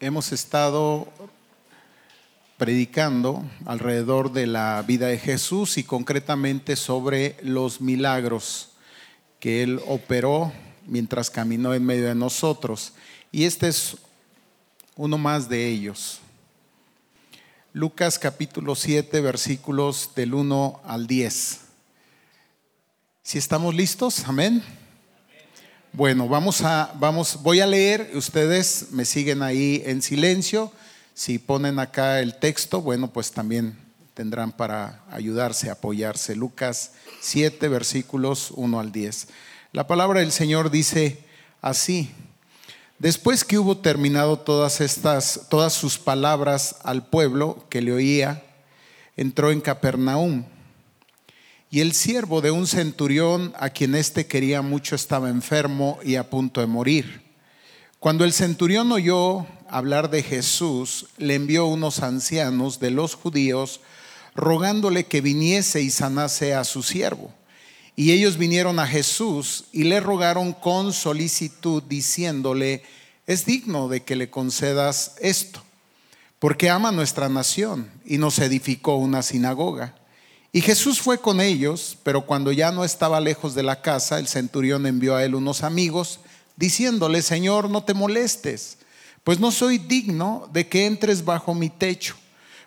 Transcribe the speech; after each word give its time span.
hemos 0.00 0.32
estado 0.32 1.08
predicando 2.58 3.44
alrededor 3.64 4.32
de 4.32 4.46
la 4.46 4.82
vida 4.86 5.06
de 5.06 5.18
Jesús 5.18 5.78
y 5.78 5.84
concretamente 5.84 6.76
sobre 6.76 7.36
los 7.42 7.80
milagros 7.80 8.70
que 9.40 9.62
Él 9.62 9.80
operó 9.86 10.52
mientras 10.86 11.30
caminó 11.30 11.74
en 11.74 11.84
medio 11.84 12.06
de 12.06 12.14
nosotros. 12.14 12.92
Y 13.32 13.44
este 13.44 13.68
es 13.68 13.96
uno 14.96 15.18
más 15.18 15.48
de 15.48 15.66
ellos. 15.66 16.20
Lucas 17.72 18.18
capítulo 18.18 18.74
7 18.74 19.20
versículos 19.20 20.10
del 20.14 20.34
1 20.34 20.80
al 20.84 21.06
10. 21.06 21.60
Si 23.22 23.38
estamos 23.38 23.74
listos, 23.74 24.24
amén. 24.26 24.62
Bueno, 25.96 26.28
vamos 26.28 26.60
a, 26.60 26.92
vamos, 26.98 27.38
voy 27.42 27.60
a 27.60 27.66
leer, 27.66 28.10
ustedes 28.12 28.88
me 28.90 29.06
siguen 29.06 29.42
ahí 29.42 29.82
en 29.86 30.02
silencio. 30.02 30.70
Si 31.14 31.38
ponen 31.38 31.78
acá 31.78 32.20
el 32.20 32.38
texto, 32.38 32.82
bueno, 32.82 33.10
pues 33.10 33.32
también 33.32 33.78
tendrán 34.12 34.52
para 34.52 35.02
ayudarse, 35.10 35.70
apoyarse. 35.70 36.36
Lucas 36.36 36.92
7, 37.20 37.66
versículos 37.68 38.50
1 38.50 38.78
al 38.78 38.92
10. 38.92 39.28
La 39.72 39.86
palabra 39.86 40.20
del 40.20 40.32
Señor 40.32 40.70
dice 40.70 41.24
así: 41.62 42.10
Después 42.98 43.42
que 43.42 43.58
hubo 43.58 43.78
terminado 43.78 44.38
todas 44.38 44.82
estas, 44.82 45.46
todas 45.48 45.72
sus 45.72 45.96
palabras 45.96 46.76
al 46.82 47.06
pueblo 47.06 47.64
que 47.70 47.80
le 47.80 47.94
oía, 47.94 48.42
entró 49.16 49.50
en 49.50 49.62
Capernaum 49.62 50.44
y 51.70 51.80
el 51.80 51.92
siervo 51.92 52.40
de 52.40 52.50
un 52.50 52.66
centurión 52.66 53.52
a 53.58 53.70
quien 53.70 53.94
éste 53.94 54.26
quería 54.26 54.62
mucho 54.62 54.94
estaba 54.94 55.28
enfermo 55.28 55.98
y 56.02 56.14
a 56.14 56.30
punto 56.30 56.60
de 56.60 56.66
morir. 56.66 57.22
Cuando 57.98 58.24
el 58.24 58.32
centurión 58.32 58.92
oyó 58.92 59.46
hablar 59.68 60.10
de 60.10 60.22
Jesús, 60.22 61.06
le 61.18 61.34
envió 61.34 61.66
unos 61.66 62.02
ancianos 62.02 62.78
de 62.78 62.90
los 62.90 63.14
judíos 63.14 63.80
rogándole 64.34 65.06
que 65.06 65.20
viniese 65.20 65.80
y 65.80 65.90
sanase 65.90 66.54
a 66.54 66.64
su 66.64 66.82
siervo. 66.82 67.32
Y 67.96 68.12
ellos 68.12 68.36
vinieron 68.36 68.78
a 68.78 68.86
Jesús 68.86 69.64
y 69.72 69.84
le 69.84 70.00
rogaron 70.00 70.52
con 70.52 70.92
solicitud, 70.92 71.82
diciéndole, 71.82 72.82
es 73.26 73.46
digno 73.46 73.88
de 73.88 74.02
que 74.02 74.14
le 74.14 74.30
concedas 74.30 75.16
esto, 75.20 75.62
porque 76.38 76.68
ama 76.68 76.92
nuestra 76.92 77.30
nación 77.30 77.90
y 78.04 78.18
nos 78.18 78.38
edificó 78.38 78.96
una 78.96 79.22
sinagoga. 79.22 79.94
Y 80.56 80.62
Jesús 80.62 81.02
fue 81.02 81.18
con 81.18 81.42
ellos, 81.42 81.98
pero 82.02 82.24
cuando 82.24 82.50
ya 82.50 82.72
no 82.72 82.82
estaba 82.82 83.20
lejos 83.20 83.54
de 83.54 83.62
la 83.62 83.82
casa, 83.82 84.18
el 84.18 84.26
centurión 84.26 84.86
envió 84.86 85.14
a 85.14 85.22
él 85.22 85.34
unos 85.34 85.62
amigos, 85.62 86.18
diciéndole, 86.56 87.20
Señor, 87.20 87.68
no 87.68 87.84
te 87.84 87.92
molestes, 87.92 88.78
pues 89.22 89.38
no 89.38 89.50
soy 89.50 89.76
digno 89.76 90.48
de 90.54 90.66
que 90.66 90.86
entres 90.86 91.26
bajo 91.26 91.52
mi 91.52 91.68
techo, 91.68 92.14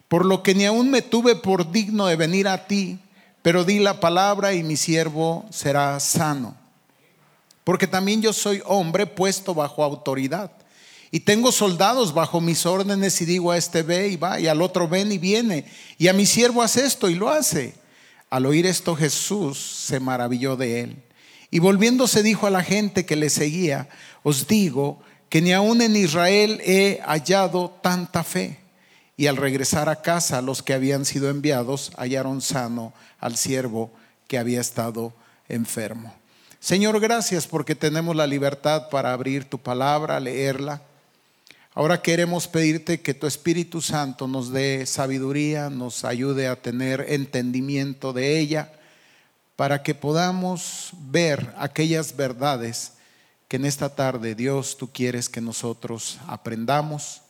por 0.07 0.23
lo 0.23 0.43
que 0.43 0.53
ni 0.53 0.67
aún 0.67 0.91
me 0.91 1.01
tuve 1.01 1.35
por 1.35 1.71
digno 1.71 2.05
de 2.05 2.15
venir 2.15 2.47
a 2.47 2.67
ti, 2.67 2.99
pero 3.41 3.63
di 3.63 3.79
la 3.79 3.99
palabra 3.99 4.53
y 4.53 4.61
mi 4.61 4.77
siervo 4.77 5.47
será 5.49 5.99
sano. 5.99 6.55
Porque 7.63 7.87
también 7.87 8.21
yo 8.21 8.33
soy 8.33 8.61
hombre 8.67 9.07
puesto 9.07 9.55
bajo 9.55 9.83
autoridad. 9.83 10.51
Y 11.09 11.21
tengo 11.21 11.51
soldados 11.51 12.13
bajo 12.13 12.39
mis 12.39 12.67
órdenes 12.67 13.19
y 13.19 13.25
digo 13.25 13.51
a 13.51 13.57
este 13.57 13.81
ve 13.81 14.09
y 14.09 14.15
va, 14.15 14.39
y 14.39 14.45
al 14.45 14.61
otro 14.61 14.87
ven 14.87 15.11
y 15.11 15.17
viene, 15.17 15.65
y 15.97 16.07
a 16.07 16.13
mi 16.13 16.27
siervo 16.27 16.61
hace 16.61 16.85
esto 16.85 17.09
y 17.09 17.15
lo 17.15 17.29
hace. 17.29 17.78
Al 18.29 18.45
oír 18.45 18.65
esto 18.65 18.95
Jesús 18.95 19.57
se 19.57 19.99
maravilló 19.99 20.55
de 20.55 20.81
él. 20.81 21.03
Y 21.51 21.59
volviéndose 21.59 22.21
dijo 22.21 22.47
a 22.47 22.51
la 22.51 22.63
gente 22.63 23.05
que 23.05 23.15
le 23.15 23.29
seguía, 23.29 23.89
os 24.23 24.47
digo 24.47 25.01
que 25.29 25.41
ni 25.41 25.51
aún 25.51 25.81
en 25.81 25.95
Israel 25.95 26.61
he 26.63 27.01
hallado 27.05 27.77
tanta 27.81 28.23
fe. 28.23 28.59
Y 29.17 29.27
al 29.27 29.37
regresar 29.37 29.89
a 29.89 30.01
casa 30.01 30.41
los 30.41 30.63
que 30.63 30.73
habían 30.73 31.05
sido 31.05 31.29
enviados 31.29 31.91
hallaron 31.97 32.41
sano 32.41 32.93
al 33.19 33.35
siervo 33.35 33.91
que 34.27 34.37
había 34.37 34.61
estado 34.61 35.13
enfermo. 35.49 36.13
Señor, 36.59 36.99
gracias 36.99 37.47
porque 37.47 37.75
tenemos 37.75 38.15
la 38.15 38.27
libertad 38.27 38.89
para 38.89 39.11
abrir 39.11 39.45
tu 39.45 39.57
palabra, 39.57 40.19
leerla 40.19 40.81
Ahora 41.79 42.01
queremos 42.01 42.45
pedirte 42.45 42.99
que 42.99 43.13
tu 43.13 43.25
Espíritu 43.25 43.79
Santo 43.79 44.27
nos 44.27 44.51
dé 44.51 44.85
sabiduría, 44.85 45.69
nos 45.69 46.03
ayude 46.03 46.49
a 46.49 46.61
tener 46.61 47.05
entendimiento 47.07 48.11
de 48.11 48.37
ella, 48.37 48.73
para 49.55 49.81
que 49.81 49.95
podamos 49.95 50.89
ver 51.09 51.53
aquellas 51.57 52.17
verdades 52.17 52.95
que 53.47 53.55
en 53.55 53.63
esta 53.63 53.95
tarde, 53.95 54.35
Dios, 54.35 54.75
tú 54.75 54.91
quieres 54.91 55.29
que 55.29 55.39
nosotros 55.39 56.19
aprendamos 56.27 57.21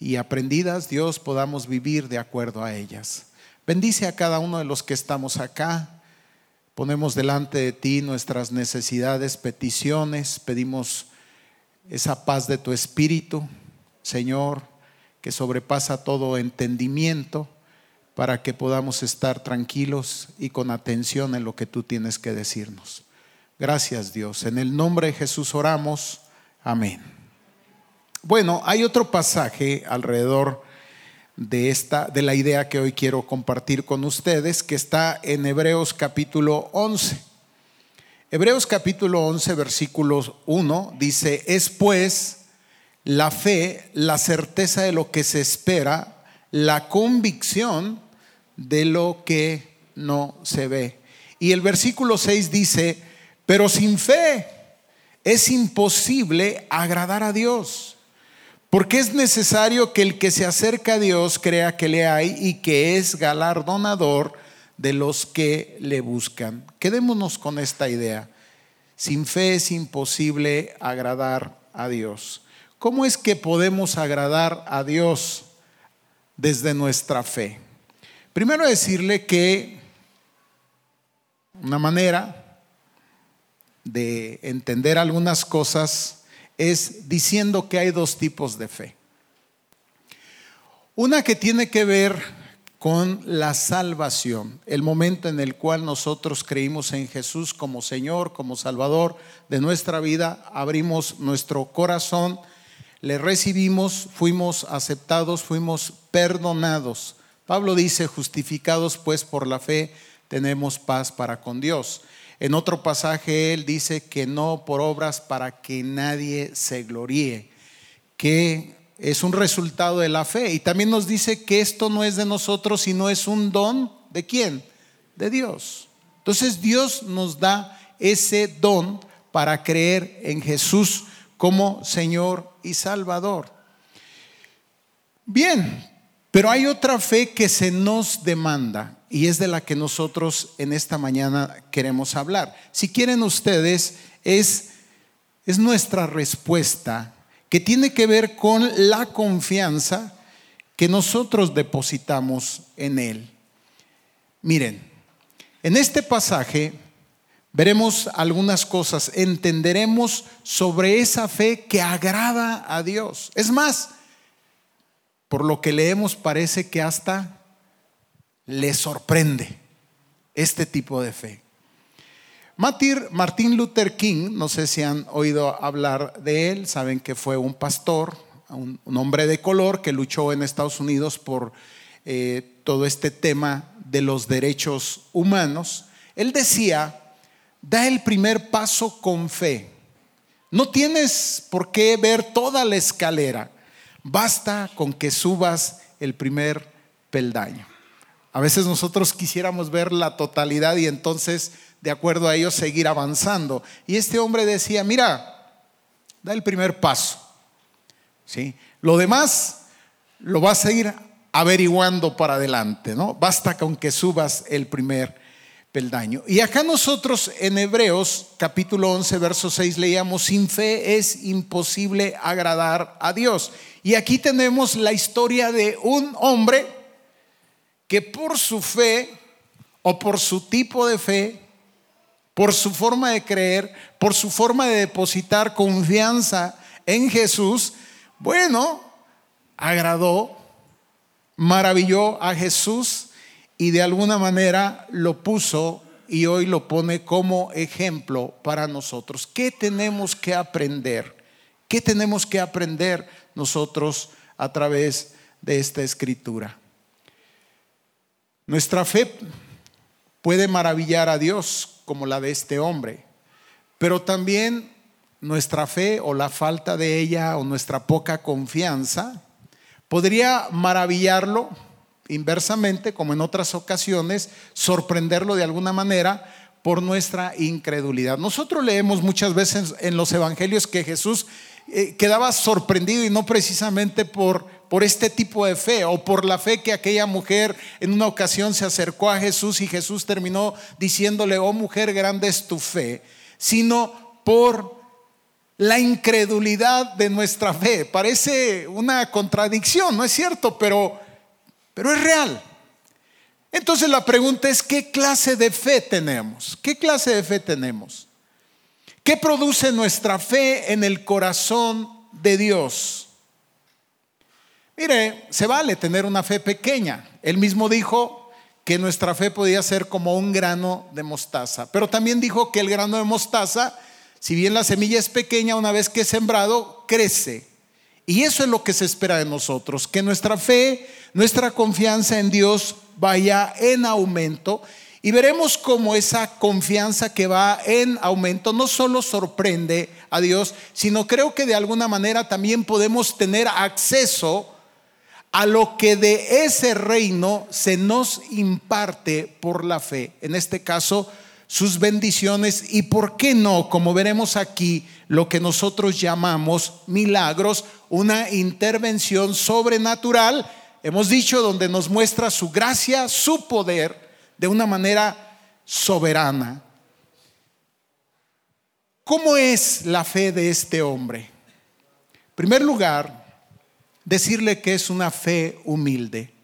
y 0.00 0.16
aprendidas, 0.16 0.88
Dios, 0.88 1.20
podamos 1.20 1.68
vivir 1.68 2.08
de 2.08 2.18
acuerdo 2.18 2.64
a 2.64 2.74
ellas. 2.74 3.26
Bendice 3.64 4.08
a 4.08 4.16
cada 4.16 4.40
uno 4.40 4.58
de 4.58 4.64
los 4.64 4.82
que 4.82 4.94
estamos 4.94 5.36
acá. 5.36 6.02
Ponemos 6.74 7.14
delante 7.14 7.58
de 7.58 7.72
ti 7.72 8.02
nuestras 8.02 8.50
necesidades, 8.50 9.36
peticiones, 9.36 10.40
pedimos 10.40 11.06
esa 11.88 12.24
paz 12.24 12.46
de 12.46 12.58
tu 12.58 12.72
espíritu, 12.72 13.48
Señor, 14.02 14.62
que 15.20 15.32
sobrepasa 15.32 16.04
todo 16.04 16.38
entendimiento, 16.38 17.48
para 18.14 18.42
que 18.42 18.52
podamos 18.52 19.02
estar 19.02 19.42
tranquilos 19.42 20.28
y 20.38 20.50
con 20.50 20.70
atención 20.70 21.34
en 21.34 21.44
lo 21.44 21.56
que 21.56 21.66
tú 21.66 21.82
tienes 21.82 22.18
que 22.18 22.32
decirnos. 22.32 23.04
Gracias 23.58 24.12
Dios. 24.12 24.42
En 24.44 24.58
el 24.58 24.76
nombre 24.76 25.08
de 25.08 25.12
Jesús 25.14 25.54
oramos. 25.54 26.20
Amén. 26.62 27.02
Bueno, 28.22 28.60
hay 28.64 28.84
otro 28.84 29.10
pasaje 29.10 29.84
alrededor 29.88 30.62
de 31.36 31.70
esta 31.70 32.06
de 32.06 32.22
la 32.22 32.34
idea 32.34 32.68
que 32.68 32.78
hoy 32.78 32.92
quiero 32.92 33.22
compartir 33.26 33.84
con 33.84 34.04
ustedes 34.04 34.62
que 34.62 34.74
está 34.74 35.18
en 35.22 35.46
Hebreos 35.46 35.94
capítulo 35.94 36.68
11. 36.72 37.31
Hebreos 38.34 38.66
capítulo 38.66 39.26
11, 39.26 39.54
versículos 39.56 40.32
1 40.46 40.94
dice, 40.98 41.44
es 41.48 41.68
pues 41.68 42.46
la 43.04 43.30
fe, 43.30 43.90
la 43.92 44.16
certeza 44.16 44.80
de 44.80 44.92
lo 44.92 45.10
que 45.10 45.22
se 45.22 45.42
espera, 45.42 46.24
la 46.50 46.88
convicción 46.88 48.00
de 48.56 48.86
lo 48.86 49.22
que 49.26 49.76
no 49.96 50.34
se 50.44 50.66
ve. 50.66 50.98
Y 51.40 51.52
el 51.52 51.60
versículo 51.60 52.16
6 52.16 52.50
dice, 52.50 53.02
pero 53.44 53.68
sin 53.68 53.98
fe 53.98 54.46
es 55.24 55.50
imposible 55.50 56.66
agradar 56.70 57.22
a 57.22 57.34
Dios, 57.34 57.98
porque 58.70 58.98
es 58.98 59.12
necesario 59.12 59.92
que 59.92 60.00
el 60.00 60.18
que 60.18 60.30
se 60.30 60.46
acerca 60.46 60.94
a 60.94 60.98
Dios 60.98 61.38
crea 61.38 61.76
que 61.76 61.88
le 61.90 62.06
hay 62.06 62.34
y 62.38 62.62
que 62.62 62.96
es 62.96 63.16
galardonador 63.16 64.32
de 64.76 64.92
los 64.92 65.26
que 65.26 65.76
le 65.80 66.00
buscan. 66.00 66.64
Quedémonos 66.78 67.38
con 67.38 67.58
esta 67.58 67.88
idea. 67.88 68.28
Sin 68.96 69.26
fe 69.26 69.54
es 69.54 69.70
imposible 69.70 70.74
agradar 70.80 71.58
a 71.72 71.88
Dios. 71.88 72.42
¿Cómo 72.78 73.04
es 73.04 73.16
que 73.16 73.36
podemos 73.36 73.96
agradar 73.96 74.64
a 74.66 74.84
Dios 74.84 75.44
desde 76.36 76.74
nuestra 76.74 77.22
fe? 77.22 77.60
Primero 78.32 78.66
decirle 78.66 79.26
que 79.26 79.78
una 81.62 81.78
manera 81.78 82.60
de 83.84 84.40
entender 84.42 84.98
algunas 84.98 85.44
cosas 85.44 86.22
es 86.58 87.08
diciendo 87.08 87.68
que 87.68 87.78
hay 87.78 87.90
dos 87.90 88.16
tipos 88.18 88.58
de 88.58 88.68
fe. 88.68 88.96
Una 90.94 91.22
que 91.22 91.34
tiene 91.34 91.70
que 91.70 91.84
ver 91.84 92.41
con 92.82 93.20
la 93.26 93.54
salvación, 93.54 94.58
el 94.66 94.82
momento 94.82 95.28
en 95.28 95.38
el 95.38 95.54
cual 95.54 95.84
nosotros 95.84 96.42
creímos 96.42 96.92
en 96.92 97.06
Jesús 97.06 97.54
como 97.54 97.80
Señor, 97.80 98.32
como 98.32 98.56
Salvador 98.56 99.16
de 99.48 99.60
nuestra 99.60 100.00
vida, 100.00 100.44
abrimos 100.52 101.20
nuestro 101.20 101.66
corazón, 101.66 102.40
le 103.00 103.18
recibimos, 103.18 104.08
fuimos 104.12 104.64
aceptados, 104.64 105.44
fuimos 105.44 105.92
perdonados. 106.10 107.14
Pablo 107.46 107.76
dice, 107.76 108.08
justificados 108.08 108.98
pues 108.98 109.22
por 109.24 109.46
la 109.46 109.60
fe, 109.60 109.94
tenemos 110.26 110.80
paz 110.80 111.12
para 111.12 111.40
con 111.40 111.60
Dios. 111.60 112.00
En 112.40 112.52
otro 112.52 112.82
pasaje 112.82 113.54
él 113.54 113.64
dice 113.64 114.02
que 114.02 114.26
no 114.26 114.64
por 114.66 114.80
obras 114.80 115.20
para 115.20 115.62
que 115.62 115.84
nadie 115.84 116.50
se 116.54 116.82
gloríe, 116.82 117.48
que 118.16 118.81
es 119.02 119.24
un 119.24 119.32
resultado 119.32 119.98
de 119.98 120.08
la 120.08 120.24
fe. 120.24 120.52
Y 120.52 120.60
también 120.60 120.88
nos 120.88 121.08
dice 121.08 121.44
que 121.44 121.60
esto 121.60 121.90
no 121.90 122.04
es 122.04 122.14
de 122.14 122.24
nosotros, 122.24 122.82
sino 122.82 123.10
es 123.10 123.26
un 123.26 123.50
don 123.50 123.92
de 124.10 124.24
quién? 124.24 124.64
De 125.16 125.28
Dios. 125.28 125.88
Entonces 126.18 126.60
Dios 126.60 127.02
nos 127.02 127.40
da 127.40 127.78
ese 127.98 128.46
don 128.46 129.00
para 129.32 129.64
creer 129.64 130.20
en 130.22 130.40
Jesús 130.40 131.04
como 131.36 131.84
Señor 131.84 132.48
y 132.62 132.74
Salvador. 132.74 133.52
Bien, 135.26 135.90
pero 136.30 136.48
hay 136.48 136.66
otra 136.66 137.00
fe 137.00 137.30
que 137.30 137.48
se 137.48 137.72
nos 137.72 138.22
demanda 138.22 138.98
y 139.10 139.26
es 139.26 139.38
de 139.38 139.48
la 139.48 139.60
que 139.60 139.74
nosotros 139.74 140.50
en 140.58 140.72
esta 140.72 140.96
mañana 140.96 141.56
queremos 141.72 142.14
hablar. 142.14 142.54
Si 142.70 142.88
quieren 142.88 143.24
ustedes, 143.24 143.96
es, 144.22 144.70
es 145.44 145.58
nuestra 145.58 146.06
respuesta 146.06 147.11
que 147.52 147.60
tiene 147.60 147.92
que 147.92 148.06
ver 148.06 148.34
con 148.34 148.66
la 148.88 149.04
confianza 149.04 150.14
que 150.74 150.88
nosotros 150.88 151.52
depositamos 151.52 152.62
en 152.78 152.98
Él. 152.98 153.30
Miren, 154.40 154.82
en 155.62 155.76
este 155.76 156.02
pasaje 156.02 156.72
veremos 157.52 158.08
algunas 158.14 158.64
cosas, 158.64 159.12
entenderemos 159.14 160.24
sobre 160.42 161.00
esa 161.00 161.28
fe 161.28 161.66
que 161.66 161.82
agrada 161.82 162.64
a 162.66 162.82
Dios. 162.82 163.30
Es 163.34 163.50
más, 163.50 163.90
por 165.28 165.44
lo 165.44 165.60
que 165.60 165.74
leemos 165.74 166.16
parece 166.16 166.70
que 166.70 166.80
hasta 166.80 167.38
le 168.46 168.72
sorprende 168.72 169.58
este 170.32 170.64
tipo 170.64 171.02
de 171.02 171.12
fe. 171.12 171.41
Martin 172.62 173.56
Luther 173.56 173.96
King, 173.96 174.38
no 174.38 174.48
sé 174.48 174.68
si 174.68 174.84
han 174.84 175.04
oído 175.10 175.60
hablar 175.64 176.22
de 176.22 176.52
él, 176.52 176.68
saben 176.68 177.00
que 177.00 177.16
fue 177.16 177.36
un 177.36 177.54
pastor, 177.54 178.16
un, 178.50 178.78
hombre 178.84 179.26
de 179.26 179.40
color 179.40 179.82
que 179.82 179.90
luchó 179.90 180.32
en 180.32 180.44
Estados 180.44 180.78
Unidos 180.78 181.18
por 181.18 181.52
eh, 182.04 182.60
todo 182.62 182.86
este 182.86 183.10
tema 183.10 183.72
de 183.86 184.00
los 184.00 184.28
derechos 184.28 185.08
humanos. 185.12 185.86
Él 186.14 186.32
decía, 186.32 187.00
da 187.62 187.88
el 187.88 188.04
primer 188.04 188.50
paso 188.50 189.00
con 189.00 189.28
fe. 189.28 189.68
No 190.52 190.68
tienes 190.68 191.44
por 191.50 191.72
qué 191.72 191.96
ver 191.96 192.32
toda 192.32 192.64
la 192.64 192.76
escalera, 192.76 193.50
basta 194.04 194.70
con 194.76 194.92
que 194.92 195.10
subas 195.10 195.80
el 195.98 196.14
primer 196.14 196.68
peldaño. 197.10 197.66
A 198.32 198.40
veces 198.40 198.66
nosotros 198.66 199.12
quisiéramos 199.12 199.70
ver 199.70 199.92
la 199.92 200.16
totalidad 200.16 200.76
y 200.76 200.86
entonces, 200.86 201.52
de 201.82 201.90
acuerdo 201.90 202.28
a 202.28 202.36
ello, 202.36 202.50
seguir 202.50 202.88
avanzando. 202.88 203.62
Y 203.86 203.96
este 203.96 204.18
hombre 204.18 204.46
decía, 204.46 204.84
mira, 204.84 205.60
da 206.22 206.32
el 206.32 206.42
primer 206.42 206.80
paso. 206.80 207.18
¿sí? 208.24 208.54
Lo 208.80 208.96
demás 208.96 209.66
lo 210.20 210.40
vas 210.40 210.64
a 210.64 210.72
ir 210.72 210.94
averiguando 211.32 212.16
para 212.16 212.34
adelante, 212.34 212.94
¿no? 212.94 213.14
Basta 213.14 213.56
con 213.56 213.74
que 213.76 213.90
subas 213.90 214.44
el 214.48 214.68
primer 214.68 215.20
peldaño. 215.72 216.22
Y 216.28 216.40
acá 216.40 216.62
nosotros 216.62 217.32
en 217.40 217.58
Hebreos 217.58 218.28
capítulo 218.36 218.92
11, 218.92 219.18
verso 219.18 219.50
6 219.50 219.78
leíamos, 219.78 220.24
sin 220.24 220.48
fe 220.48 220.98
es 220.98 221.24
imposible 221.24 222.14
agradar 222.22 222.96
a 223.00 223.12
Dios. 223.12 223.50
Y 223.82 223.94
aquí 223.94 224.18
tenemos 224.18 224.76
la 224.76 224.92
historia 224.92 225.50
de 225.50 225.76
un 225.82 226.14
hombre 226.20 226.66
que 227.88 228.02
por 228.02 228.38
su 228.38 228.62
fe 228.62 229.10
o 229.80 229.98
por 229.98 230.20
su 230.20 230.42
tipo 230.42 230.86
de 230.86 230.98
fe, 230.98 231.41
por 232.34 232.54
su 232.54 232.70
forma 232.70 233.10
de 233.10 233.22
creer, 233.22 233.72
por 233.98 234.14
su 234.14 234.30
forma 234.30 234.66
de 234.66 234.76
depositar 234.76 235.54
confianza 235.54 236.58
en 236.86 237.10
Jesús, 237.10 237.74
bueno, 238.18 238.82
agradó, 239.56 240.36
maravilló 241.36 242.22
a 242.22 242.34
Jesús 242.34 243.10
y 243.58 243.70
de 243.70 243.82
alguna 243.82 244.18
manera 244.18 244.86
lo 244.90 245.22
puso 245.22 245.82
y 246.08 246.26
hoy 246.26 246.46
lo 246.46 246.68
pone 246.68 247.04
como 247.04 247.52
ejemplo 247.52 248.34
para 248.42 248.66
nosotros. 248.66 249.26
¿Qué 249.26 249.50
tenemos 249.50 250.16
que 250.16 250.34
aprender? 250.34 251.16
¿Qué 251.68 251.80
tenemos 251.80 252.26
que 252.26 252.40
aprender 252.40 253.08
nosotros 253.34 254.10
a 254.36 254.52
través 254.52 255.14
de 255.40 255.58
esta 255.58 255.82
escritura? 255.82 256.58
Nuestra 258.46 258.84
fe 258.84 259.16
puede 260.22 260.48
maravillar 260.48 261.08
a 261.08 261.18
Dios 261.18 261.82
como 261.84 262.06
la 262.06 262.20
de 262.20 262.30
este 262.30 262.58
hombre, 262.58 263.04
pero 263.78 264.02
también 264.02 264.72
nuestra 265.20 265.66
fe 265.66 266.00
o 266.00 266.14
la 266.14 266.30
falta 266.30 266.76
de 266.76 266.98
ella 266.98 267.36
o 267.36 267.44
nuestra 267.44 267.86
poca 267.86 268.22
confianza 268.22 269.22
podría 269.88 270.48
maravillarlo 270.50 271.50
inversamente, 272.08 272.94
como 272.94 273.12
en 273.12 273.20
otras 273.20 273.54
ocasiones, 273.54 274.30
sorprenderlo 274.52 275.34
de 275.34 275.44
alguna 275.44 275.72
manera 275.72 276.32
por 276.62 276.82
nuestra 276.82 277.34
incredulidad. 277.36 278.18
Nosotros 278.18 278.64
leemos 278.64 279.02
muchas 279.02 279.34
veces 279.34 279.74
en 279.80 279.96
los 279.96 280.12
evangelios 280.12 280.66
que 280.66 280.84
Jesús 280.84 281.26
eh, 281.68 281.96
quedaba 281.96 282.32
sorprendido 282.32 283.04
y 283.04 283.10
no 283.10 283.24
precisamente 283.26 284.04
por 284.04 284.46
por 284.72 284.82
este 284.82 285.10
tipo 285.10 285.44
de 285.44 285.54
fe 285.54 285.84
o 285.84 286.02
por 286.02 286.24
la 286.24 286.38
fe 286.38 286.62
que 286.62 286.72
aquella 286.72 287.04
mujer 287.04 287.54
en 287.78 287.92
una 287.92 288.06
ocasión 288.06 288.54
se 288.54 288.64
acercó 288.64 289.10
a 289.10 289.20
Jesús 289.20 289.60
y 289.60 289.66
Jesús 289.66 290.06
terminó 290.06 290.54
diciéndole, 290.78 291.36
oh 291.36 291.52
mujer, 291.52 291.92
grande 291.92 292.26
es 292.26 292.46
tu 292.46 292.58
fe, 292.58 293.02
sino 293.36 294.22
por 294.24 294.80
la 295.58 295.78
incredulidad 295.78 296.94
de 296.94 297.10
nuestra 297.10 297.52
fe. 297.52 297.84
Parece 297.84 298.66
una 298.66 299.10
contradicción, 299.10 299.94
¿no 299.94 300.04
es 300.04 300.12
cierto? 300.12 300.56
Pero, 300.56 300.98
pero 301.74 301.92
es 301.92 302.02
real. 302.02 302.42
Entonces 303.52 303.90
la 303.90 304.06
pregunta 304.06 304.48
es, 304.48 304.62
¿qué 304.62 304.90
clase 304.90 305.36
de 305.36 305.50
fe 305.50 305.82
tenemos? 305.82 306.58
¿Qué 306.62 306.78
clase 306.78 307.14
de 307.14 307.22
fe 307.22 307.38
tenemos? 307.38 308.08
¿Qué 309.02 309.16
produce 309.16 309.72
nuestra 309.72 310.18
fe 310.18 310.72
en 310.72 310.84
el 310.84 311.04
corazón 311.04 311.88
de 312.12 312.36
Dios? 312.38 313.08
Mire, 314.76 315.26
se 315.30 315.48
vale 315.48 315.74
tener 315.74 316.06
una 316.06 316.22
fe 316.22 316.38
pequeña. 316.38 317.08
Él 317.22 317.36
mismo 317.36 317.68
dijo 317.68 318.30
que 318.64 318.78
nuestra 318.78 319.14
fe 319.16 319.32
podía 319.32 319.60
ser 319.62 319.88
como 319.88 320.16
un 320.16 320.32
grano 320.32 320.86
de 320.92 321.02
mostaza, 321.02 321.70
pero 321.72 321.88
también 321.88 322.20
dijo 322.20 322.52
que 322.52 322.60
el 322.60 322.70
grano 322.70 322.96
de 322.96 323.02
mostaza, 323.02 323.76
si 324.20 324.36
bien 324.36 324.54
la 324.54 324.62
semilla 324.62 325.00
es 325.00 325.08
pequeña, 325.08 325.56
una 325.56 325.72
vez 325.72 325.88
que 325.88 326.02
es 326.02 326.08
sembrado, 326.08 326.84
crece. 326.86 327.48
Y 328.06 328.22
eso 328.22 328.44
es 328.44 328.48
lo 328.48 328.62
que 328.62 328.72
se 328.72 328.84
espera 328.84 329.18
de 329.18 329.24
nosotros, 329.24 329.88
que 329.88 330.02
nuestra 330.02 330.36
fe, 330.36 330.88
nuestra 331.12 331.50
confianza 331.50 332.20
en 332.20 332.30
Dios 332.30 332.76
vaya 332.96 333.52
en 333.58 333.84
aumento 333.84 334.62
y 335.04 335.10
veremos 335.10 335.58
cómo 335.58 335.96
esa 335.96 336.38
confianza 336.38 337.12
que 337.12 337.26
va 337.26 337.58
en 337.66 337.98
aumento 338.02 338.52
no 338.52 338.68
solo 338.68 339.02
sorprende 339.02 339.88
a 340.10 340.20
Dios, 340.20 340.54
sino 340.72 341.08
creo 341.08 341.34
que 341.34 341.44
de 341.44 341.56
alguna 341.56 341.88
manera 341.88 342.28
también 342.28 342.64
podemos 342.64 343.18
tener 343.18 343.48
acceso 343.48 344.48
a 345.32 345.44
lo 345.44 345.76
que 345.76 345.96
de 345.96 346.44
ese 346.44 346.74
reino 346.74 347.48
se 347.50 347.76
nos 347.76 348.20
imparte 348.30 349.36
por 349.40 349.64
la 349.64 349.80
fe. 349.80 350.12
En 350.20 350.36
este 350.36 350.62
caso, 350.62 351.10
sus 351.48 351.80
bendiciones 351.80 352.72
y, 352.72 352.82
¿por 352.82 353.16
qué 353.16 353.34
no? 353.34 353.68
Como 353.68 353.94
veremos 353.94 354.36
aquí, 354.36 354.86
lo 355.08 355.28
que 355.28 355.40
nosotros 355.40 356.00
llamamos 356.00 356.74
milagros, 356.86 357.64
una 357.88 358.30
intervención 358.30 359.34
sobrenatural, 359.34 360.48
hemos 360.82 361.08
dicho, 361.08 361.42
donde 361.42 361.68
nos 361.68 361.90
muestra 361.90 362.30
su 362.30 362.50
gracia, 362.50 363.08
su 363.08 363.48
poder, 363.48 364.01
de 364.42 364.48
una 364.48 364.66
manera 364.66 365.38
soberana. 365.64 366.60
¿Cómo 369.04 369.36
es 369.36 369.86
la 369.86 370.02
fe 370.02 370.32
de 370.32 370.50
este 370.50 370.82
hombre? 370.82 371.30
En 372.12 372.34
primer 372.34 372.60
lugar, 372.60 373.46
decirle 374.04 374.60
que 374.60 374.74
es 374.74 374.90
una 374.90 375.12
fe 375.12 375.60
humilde. 375.64 376.34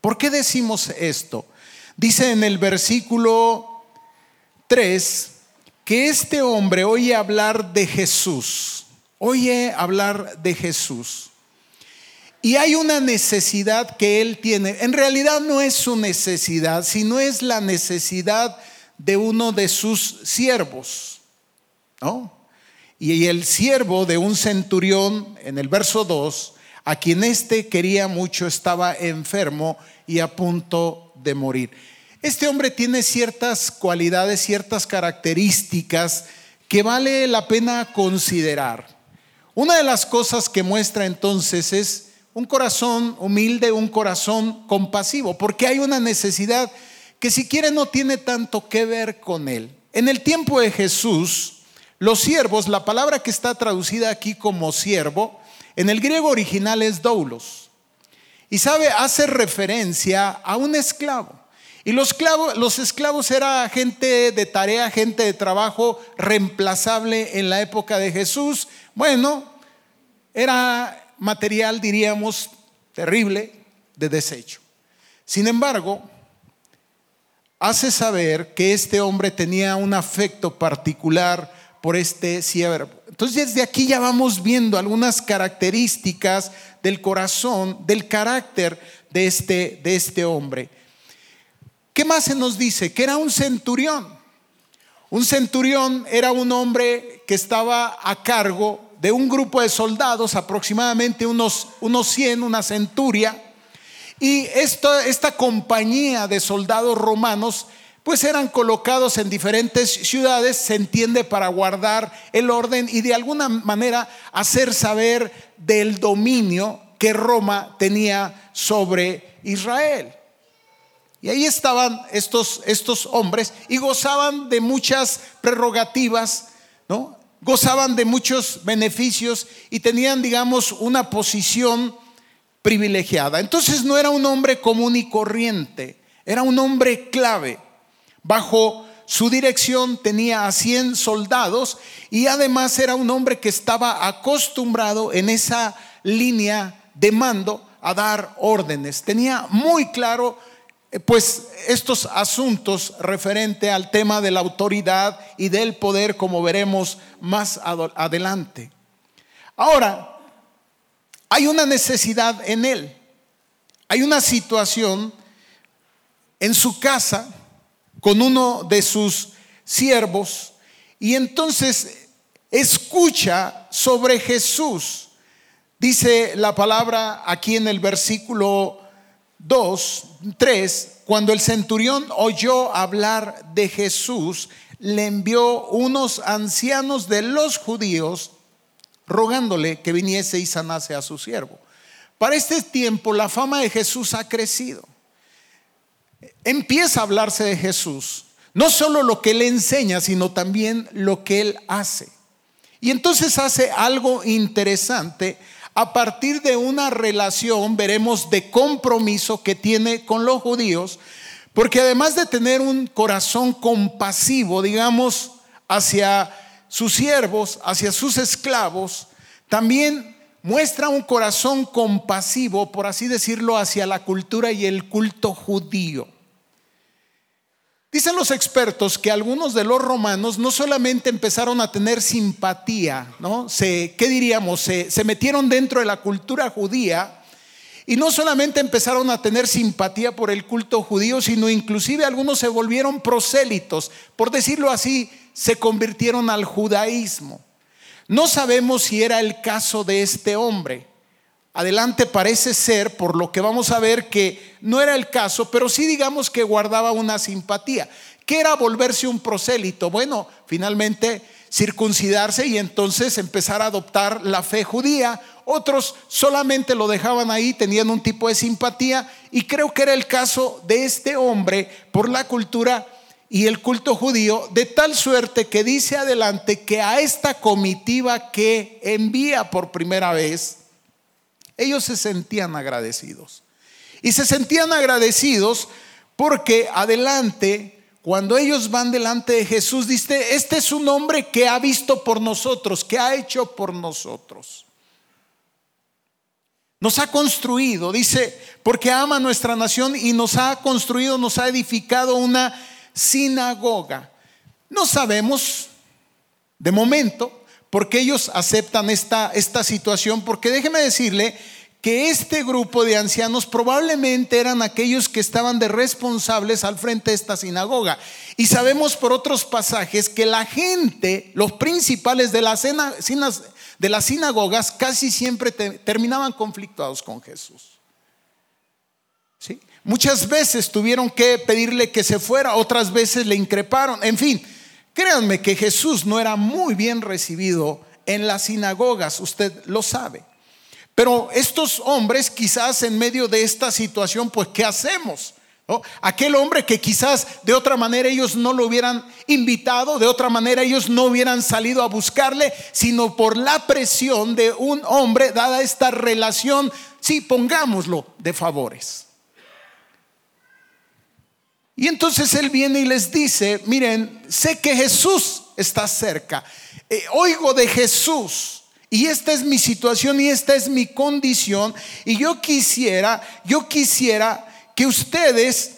¿Por 0.00 0.16
qué 0.16 0.30
decimos 0.30 0.90
esto? 0.90 1.44
Dice 1.96 2.30
en 2.30 2.44
el 2.44 2.56
versículo 2.58 3.82
3 4.68 5.32
que 5.84 6.06
este 6.06 6.42
hombre 6.42 6.84
oye 6.84 7.16
hablar 7.16 7.72
de 7.72 7.84
Jesús, 7.84 8.86
oye 9.18 9.74
hablar 9.76 10.40
de 10.40 10.54
Jesús. 10.54 11.29
Y 12.42 12.56
hay 12.56 12.74
una 12.74 13.00
necesidad 13.00 13.96
que 13.96 14.22
él 14.22 14.38
tiene. 14.38 14.78
En 14.80 14.92
realidad 14.92 15.40
no 15.40 15.60
es 15.60 15.74
su 15.74 15.96
necesidad, 15.96 16.84
sino 16.84 17.20
es 17.20 17.42
la 17.42 17.60
necesidad 17.60 18.56
de 18.96 19.16
uno 19.16 19.52
de 19.52 19.68
sus 19.68 20.20
siervos. 20.24 21.20
¿no? 22.00 22.32
Y 22.98 23.26
el 23.26 23.44
siervo 23.44 24.06
de 24.06 24.18
un 24.18 24.36
centurión, 24.36 25.38
en 25.42 25.58
el 25.58 25.68
verso 25.68 26.04
2, 26.04 26.54
a 26.84 26.96
quien 26.96 27.24
éste 27.24 27.68
quería 27.68 28.08
mucho 28.08 28.46
estaba 28.46 28.94
enfermo 28.94 29.76
y 30.06 30.20
a 30.20 30.34
punto 30.34 31.12
de 31.22 31.34
morir. 31.34 31.70
Este 32.22 32.48
hombre 32.48 32.70
tiene 32.70 33.02
ciertas 33.02 33.70
cualidades, 33.70 34.40
ciertas 34.40 34.86
características 34.86 36.26
que 36.68 36.82
vale 36.82 37.26
la 37.26 37.48
pena 37.48 37.92
considerar. 37.92 38.98
Una 39.54 39.76
de 39.76 39.82
las 39.82 40.04
cosas 40.04 40.48
que 40.48 40.62
muestra 40.62 41.06
entonces 41.06 41.72
es 41.72 42.09
un 42.32 42.44
corazón 42.44 43.16
humilde, 43.18 43.72
un 43.72 43.88
corazón 43.88 44.66
compasivo, 44.66 45.36
porque 45.36 45.66
hay 45.66 45.78
una 45.78 45.98
necesidad 46.00 46.70
que 47.18 47.30
si 47.30 47.48
quiere 47.48 47.70
no 47.70 47.86
tiene 47.86 48.16
tanto 48.16 48.68
que 48.68 48.84
ver 48.84 49.20
con 49.20 49.48
él. 49.48 49.70
En 49.92 50.08
el 50.08 50.22
tiempo 50.22 50.60
de 50.60 50.70
Jesús, 50.70 51.58
los 51.98 52.20
siervos, 52.20 52.68
la 52.68 52.84
palabra 52.84 53.18
que 53.18 53.30
está 53.30 53.54
traducida 53.54 54.10
aquí 54.10 54.34
como 54.34 54.72
siervo, 54.72 55.40
en 55.76 55.90
el 55.90 56.00
griego 56.00 56.28
original 56.28 56.82
es 56.82 57.02
doulos. 57.02 57.70
Y 58.48 58.58
sabe, 58.58 58.88
hace 58.88 59.26
referencia 59.26 60.30
a 60.30 60.56
un 60.56 60.74
esclavo. 60.74 61.38
Y 61.84 61.92
los, 61.92 62.10
esclavos, 62.10 62.56
los 62.56 62.78
esclavos 62.78 63.30
era 63.30 63.68
gente 63.68 64.32
de 64.32 64.46
tarea, 64.46 64.90
gente 64.90 65.22
de 65.22 65.32
trabajo 65.32 66.00
reemplazable 66.18 67.38
en 67.38 67.48
la 67.48 67.60
época 67.60 67.98
de 67.98 68.12
Jesús. 68.12 68.68
Bueno, 68.94 69.44
era 70.34 70.99
material, 71.20 71.80
diríamos, 71.80 72.50
terrible 72.92 73.52
de 73.94 74.08
desecho. 74.08 74.60
Sin 75.24 75.46
embargo, 75.46 76.02
hace 77.60 77.92
saber 77.92 78.54
que 78.54 78.72
este 78.72 79.00
hombre 79.00 79.30
tenía 79.30 79.76
un 79.76 79.94
afecto 79.94 80.58
particular 80.58 81.52
por 81.80 81.94
este 81.94 82.42
siervo. 82.42 82.90
Entonces 83.08 83.48
desde 83.48 83.62
aquí 83.62 83.86
ya 83.86 84.00
vamos 84.00 84.42
viendo 84.42 84.78
algunas 84.78 85.22
características 85.22 86.50
del 86.82 87.00
corazón, 87.00 87.86
del 87.86 88.08
carácter 88.08 88.80
de 89.10 89.26
este, 89.26 89.80
de 89.82 89.94
este 89.94 90.24
hombre. 90.24 90.70
¿Qué 91.92 92.04
más 92.04 92.24
se 92.24 92.34
nos 92.34 92.56
dice? 92.56 92.92
Que 92.92 93.02
era 93.04 93.18
un 93.18 93.30
centurión. 93.30 94.18
Un 95.10 95.24
centurión 95.24 96.06
era 96.10 96.32
un 96.32 96.50
hombre 96.52 97.22
que 97.26 97.34
estaba 97.34 97.98
a 98.02 98.22
cargo 98.22 98.89
de 99.00 99.10
un 99.10 99.28
grupo 99.28 99.60
de 99.60 99.68
soldados, 99.68 100.34
aproximadamente 100.34 101.26
unos, 101.26 101.68
unos 101.80 102.06
100, 102.08 102.42
una 102.42 102.62
centuria, 102.62 103.40
y 104.20 104.42
esta, 104.54 105.32
compañía 105.32 106.28
de 106.28 106.40
soldados 106.40 106.96
romanos 106.96 107.66
pues 108.02 108.24
eran 108.24 108.48
colocados 108.48 109.18
en 109.18 109.30
diferentes 109.30 109.90
ciudades, 109.92 110.56
se 110.56 110.74
entiende, 110.74 111.22
para 111.22 111.48
guardar 111.48 112.12
el 112.32 112.50
orden 112.50 112.88
y 112.90 113.02
de 113.02 113.14
alguna 113.14 113.48
manera 113.48 114.08
hacer 114.32 114.72
saber 114.72 115.52
del 115.58 116.00
dominio 116.00 116.80
que 116.98 117.12
Roma 117.12 117.76
tenía 117.78 118.50
sobre 118.52 119.38
Israel. 119.42 120.14
Y 121.20 121.28
ahí 121.28 121.44
estaban 121.44 122.00
estos, 122.10 122.62
estos 122.64 123.06
hombres 123.12 123.52
y 123.68 123.76
gozaban 123.76 124.48
de 124.48 124.62
muchas 124.62 125.20
prerrogativas, 125.42 126.48
¿no? 126.88 127.19
Gozaban 127.42 127.96
de 127.96 128.04
muchos 128.04 128.60
beneficios 128.64 129.46
y 129.70 129.80
tenían, 129.80 130.22
digamos, 130.22 130.72
una 130.72 131.08
posición 131.08 131.94
privilegiada. 132.62 133.40
Entonces 133.40 133.84
no 133.84 133.96
era 133.96 134.10
un 134.10 134.26
hombre 134.26 134.60
común 134.60 134.96
y 134.96 135.08
corriente, 135.08 136.00
era 136.26 136.42
un 136.42 136.58
hombre 136.58 137.08
clave. 137.10 137.58
Bajo 138.22 138.86
su 139.06 139.30
dirección 139.30 139.96
tenía 139.96 140.46
a 140.46 140.52
100 140.52 140.94
soldados 140.94 141.78
y 142.10 142.26
además 142.26 142.78
era 142.78 142.94
un 142.94 143.10
hombre 143.10 143.40
que 143.40 143.48
estaba 143.48 144.06
acostumbrado 144.06 145.12
en 145.12 145.28
esa 145.28 145.74
línea 146.02 146.90
de 146.94 147.10
mando 147.10 147.66
a 147.80 147.94
dar 147.94 148.36
órdenes. 148.38 149.02
Tenía 149.02 149.46
muy 149.50 149.90
claro 149.90 150.38
pues 150.98 151.48
estos 151.68 152.06
asuntos 152.06 152.94
referente 152.98 153.70
al 153.70 153.90
tema 153.90 154.20
de 154.20 154.32
la 154.32 154.40
autoridad 154.40 155.20
y 155.36 155.48
del 155.48 155.76
poder 155.76 156.16
como 156.16 156.42
veremos 156.42 156.98
más 157.20 157.60
adelante. 157.62 158.72
Ahora, 159.56 160.18
hay 161.28 161.46
una 161.46 161.64
necesidad 161.64 162.42
en 162.48 162.64
él. 162.64 162.96
Hay 163.86 164.02
una 164.02 164.20
situación 164.20 165.12
en 166.40 166.54
su 166.54 166.80
casa 166.80 167.28
con 168.00 168.20
uno 168.20 168.64
de 168.64 168.82
sus 168.82 169.30
siervos 169.64 170.54
y 170.98 171.14
entonces 171.14 172.08
escucha 172.50 173.68
sobre 173.70 174.18
Jesús. 174.18 175.10
Dice 175.78 176.34
la 176.36 176.54
palabra 176.54 177.22
aquí 177.26 177.56
en 177.56 177.68
el 177.68 177.78
versículo 177.78 178.80
2, 179.46 180.04
3, 180.36 180.96
cuando 181.04 181.32
el 181.32 181.40
centurión 181.40 182.06
oyó 182.16 182.74
hablar 182.74 183.42
de 183.54 183.68
Jesús, 183.68 184.48
le 184.78 185.06
envió 185.06 185.66
unos 185.68 186.20
ancianos 186.20 187.08
de 187.08 187.22
los 187.22 187.56
judíos 187.58 188.32
rogándole 189.06 189.80
que 189.80 189.92
viniese 189.92 190.38
y 190.38 190.46
sanase 190.46 190.94
a 190.94 191.02
su 191.02 191.18
siervo. 191.18 191.58
Para 192.18 192.36
este 192.36 192.60
tiempo 192.62 193.12
la 193.12 193.28
fama 193.28 193.60
de 193.60 193.70
Jesús 193.70 194.14
ha 194.14 194.28
crecido. 194.28 194.86
Empieza 196.44 197.00
a 197.00 197.04
hablarse 197.04 197.44
de 197.44 197.56
Jesús, 197.56 198.26
no 198.52 198.68
solo 198.68 199.02
lo 199.02 199.22
que 199.22 199.30
él 199.30 199.42
enseña, 199.42 200.00
sino 200.00 200.32
también 200.32 200.88
lo 200.92 201.24
que 201.24 201.40
él 201.40 201.58
hace. 201.66 202.08
Y 202.80 202.90
entonces 202.90 203.38
hace 203.38 203.70
algo 203.70 204.22
interesante 204.22 205.38
a 205.74 205.92
partir 205.92 206.42
de 206.42 206.56
una 206.56 206.90
relación, 206.90 207.76
veremos, 207.76 208.30
de 208.30 208.50
compromiso 208.50 209.42
que 209.42 209.54
tiene 209.54 210.04
con 210.04 210.24
los 210.24 210.42
judíos, 210.42 210.98
porque 211.52 211.80
además 211.80 212.14
de 212.14 212.26
tener 212.26 212.60
un 212.60 212.86
corazón 212.86 213.52
compasivo, 213.52 214.62
digamos, 214.62 215.32
hacia 215.68 216.34
sus 216.68 216.94
siervos, 216.94 217.58
hacia 217.64 217.92
sus 217.92 218.18
esclavos, 218.18 219.08
también 219.48 220.16
muestra 220.42 220.88
un 220.88 221.02
corazón 221.02 221.64
compasivo, 221.64 222.70
por 222.72 222.86
así 222.86 223.08
decirlo, 223.08 223.56
hacia 223.56 223.86
la 223.86 224.04
cultura 224.04 224.52
y 224.52 224.66
el 224.66 224.88
culto 224.88 225.34
judío. 225.34 226.08
Dicen 227.92 228.14
los 228.14 228.30
expertos 228.30 228.98
que 228.98 229.10
algunos 229.10 229.52
de 229.52 229.64
los 229.64 229.82
romanos 229.82 230.38
no 230.38 230.52
solamente 230.52 231.10
empezaron 231.10 231.60
a 231.60 231.72
tener 231.72 232.00
simpatía, 232.00 233.12
¿no? 233.18 233.48
Se, 233.48 233.96
¿Qué 233.98 234.08
diríamos? 234.08 234.60
Se, 234.60 234.92
se 234.92 235.02
metieron 235.02 235.48
dentro 235.48 235.80
de 235.80 235.86
la 235.86 235.96
cultura 235.96 236.50
judía 236.50 237.20
y 237.86 237.96
no 237.96 238.12
solamente 238.12 238.60
empezaron 238.60 239.10
a 239.10 239.20
tener 239.20 239.48
simpatía 239.48 240.14
por 240.14 240.30
el 240.30 240.46
culto 240.46 240.84
judío, 240.84 241.20
sino 241.20 241.50
inclusive 241.50 242.04
algunos 242.04 242.38
se 242.38 242.46
volvieron 242.46 243.00
prosélitos, 243.00 243.90
por 244.14 244.30
decirlo 244.30 244.70
así, 244.70 245.10
se 245.32 245.56
convirtieron 245.56 246.30
al 246.30 246.44
judaísmo. 246.44 247.40
No 248.06 248.28
sabemos 248.28 248.82
si 248.82 249.02
era 249.02 249.18
el 249.18 249.40
caso 249.40 249.82
de 249.82 250.02
este 250.02 250.36
hombre. 250.36 250.89
Adelante 251.52 252.06
parece 252.06 252.54
ser, 252.54 252.96
por 252.96 253.16
lo 253.16 253.32
que 253.32 253.40
vamos 253.40 253.70
a 253.70 253.80
ver, 253.80 254.08
que 254.08 254.56
no 254.60 254.80
era 254.80 254.94
el 254.94 255.10
caso, 255.10 255.50
pero 255.50 255.68
sí 255.68 255.86
digamos 255.86 256.30
que 256.30 256.44
guardaba 256.44 256.92
una 256.92 257.18
simpatía. 257.18 257.88
¿Qué 258.24 258.38
era 258.38 258.54
volverse 258.54 259.08
un 259.08 259.18
prosélito? 259.18 259.90
Bueno, 259.90 260.28
finalmente 260.46 261.22
circuncidarse 261.50 262.46
y 262.46 262.58
entonces 262.58 263.18
empezar 263.18 263.60
a 263.60 263.66
adoptar 263.66 264.22
la 264.22 264.44
fe 264.44 264.62
judía. 264.62 265.20
Otros 265.44 265.96
solamente 266.06 266.76
lo 266.76 266.86
dejaban 266.86 267.32
ahí, 267.32 267.52
tenían 267.52 267.90
un 267.90 268.00
tipo 268.00 268.28
de 268.28 268.36
simpatía 268.36 269.10
y 269.32 269.42
creo 269.42 269.74
que 269.74 269.82
era 269.82 269.94
el 269.94 270.06
caso 270.06 270.62
de 270.68 270.84
este 270.84 271.16
hombre 271.16 271.68
por 271.90 272.08
la 272.08 272.28
cultura 272.28 272.86
y 273.28 273.46
el 273.46 273.60
culto 273.60 273.96
judío, 273.96 274.48
de 274.52 274.66
tal 274.66 274.94
suerte 274.94 275.48
que 275.48 275.64
dice 275.64 275.96
adelante 275.96 276.60
que 276.60 276.80
a 276.80 277.00
esta 277.00 277.34
comitiva 277.34 278.30
que 278.30 278.80
envía 278.82 279.50
por 279.50 279.72
primera 279.72 280.12
vez, 280.12 280.59
ellos 281.62 281.84
se 281.84 281.96
sentían 281.96 282.56
agradecidos. 282.56 283.42
Y 284.02 284.12
se 284.12 284.24
sentían 284.26 284.72
agradecidos 284.72 285.68
porque 286.16 286.68
adelante 286.72 287.80
cuando 288.02 288.38
ellos 288.38 288.70
van 288.70 288.90
delante 288.90 289.34
de 289.34 289.44
Jesús, 289.44 289.86
dice, 289.86 290.34
este 290.34 290.56
es 290.56 290.72
un 290.72 290.88
hombre 290.88 291.28
que 291.28 291.46
ha 291.46 291.58
visto 291.58 292.02
por 292.02 292.20
nosotros, 292.20 292.82
que 292.82 292.98
ha 292.98 293.14
hecho 293.14 293.54
por 293.54 293.74
nosotros. 293.74 294.64
Nos 296.80 296.98
ha 296.98 297.10
construido, 297.10 297.92
dice, 297.92 298.40
porque 298.62 298.90
ama 298.90 299.20
nuestra 299.20 299.54
nación 299.54 299.94
y 299.94 300.14
nos 300.14 300.36
ha 300.36 300.56
construido, 300.56 301.18
nos 301.18 301.36
ha 301.36 301.48
edificado 301.48 302.14
una 302.14 302.58
sinagoga. 302.94 304.10
No 304.70 304.86
sabemos 304.86 305.68
de 306.58 306.72
momento 306.72 307.39
por 307.70 307.88
qué 307.88 308.00
ellos 308.00 308.30
aceptan 308.34 308.90
esta, 308.90 309.30
esta 309.32 309.62
situación, 309.62 310.22
porque 310.24 310.50
déjeme 310.50 310.80
decirle 310.80 311.38
que 311.80 312.10
este 312.10 312.44
grupo 312.44 312.84
de 312.84 312.96
ancianos 312.96 313.46
probablemente 313.46 314.38
eran 314.38 314.60
aquellos 314.60 315.08
que 315.08 315.20
estaban 315.20 315.58
de 315.58 315.68
responsables 315.68 316.64
al 316.64 316.78
frente 316.78 317.10
de 317.10 317.14
esta 317.14 317.36
sinagoga. 317.36 317.98
Y 318.36 318.46
sabemos 318.46 318.96
por 318.96 319.12
otros 319.12 319.44
pasajes 319.44 320.08
que 320.08 320.26
la 320.26 320.44
gente, 320.44 321.30
los 321.34 321.52
principales 321.52 322.32
de 322.32 322.42
las, 322.42 322.62
de 323.78 323.88
las 323.88 324.04
sinagogas, 324.04 324.72
casi 324.72 325.10
siempre 325.10 325.52
terminaban 325.52 326.32
conflictuados 326.32 327.02
con 327.02 327.22
Jesús. 327.22 327.80
¿Sí? 329.38 329.58
Muchas 329.82 330.28
veces 330.28 330.70
tuvieron 330.70 331.08
que 331.08 331.38
pedirle 331.38 331.90
que 331.90 332.04
se 332.04 332.18
fuera, 332.18 332.56
otras 332.56 332.92
veces 332.92 333.24
le 333.24 333.36
increparon. 333.36 334.04
En 334.04 334.18
fin, 334.18 334.42
créanme 335.00 335.40
que 335.40 335.56
Jesús 335.56 336.04
no 336.04 336.20
era 336.20 336.36
muy 336.36 336.74
bien 336.74 337.00
recibido 337.00 337.80
en 338.04 338.26
las 338.26 338.42
sinagogas, 338.44 339.18
usted 339.20 339.64
lo 339.64 339.80
sabe. 339.80 340.22
Pero 340.94 341.30
estos 341.32 341.80
hombres 341.86 342.28
quizás 342.28 342.82
en 342.82 342.98
medio 342.98 343.26
de 343.26 343.42
esta 343.42 343.70
situación, 343.72 344.28
pues 344.28 344.48
¿qué 344.48 344.62
hacemos? 344.62 345.32
Aquel 346.02 346.34
hombre 346.34 346.66
que 346.66 346.82
quizás 346.82 347.26
de 347.44 347.54
otra 347.54 347.78
manera 347.78 348.10
ellos 348.10 348.36
no 348.36 348.52
lo 348.52 348.66
hubieran 348.66 349.02
invitado, 349.26 349.98
de 349.98 350.06
otra 350.06 350.28
manera 350.28 350.62
ellos 350.62 350.90
no 350.90 351.04
hubieran 351.04 351.40
salido 351.42 351.82
a 351.82 351.88
buscarle, 351.88 352.52
sino 352.72 353.16
por 353.16 353.38
la 353.38 353.66
presión 353.66 354.36
de 354.36 354.52
un 354.52 354.82
hombre, 354.84 355.32
dada 355.32 355.62
esta 355.62 355.90
relación, 355.90 356.70
sí, 357.00 357.22
pongámoslo, 357.22 358.04
de 358.18 358.34
favores. 358.34 359.06
Y 361.80 361.88
entonces 361.88 362.34
él 362.34 362.50
viene 362.50 362.80
y 362.80 362.84
les 362.84 363.10
dice, 363.10 363.58
miren, 363.64 364.22
sé 364.28 364.58
que 364.58 364.76
Jesús 364.76 365.44
está 365.56 365.88
cerca, 365.88 366.44
eh, 366.90 367.04
oigo 367.14 367.54
de 367.54 367.66
Jesús 367.66 368.64
Y 368.90 369.06
esta 369.06 369.32
es 369.32 369.42
mi 369.42 369.56
situación 369.56 370.20
y 370.20 370.28
esta 370.28 370.54
es 370.54 370.68
mi 370.68 370.84
condición. 370.84 371.74
Y 372.04 372.18
yo 372.18 372.38
quisiera, 372.42 373.22
yo 373.46 373.66
quisiera 373.66 374.46
que 374.76 374.84
ustedes 374.84 375.76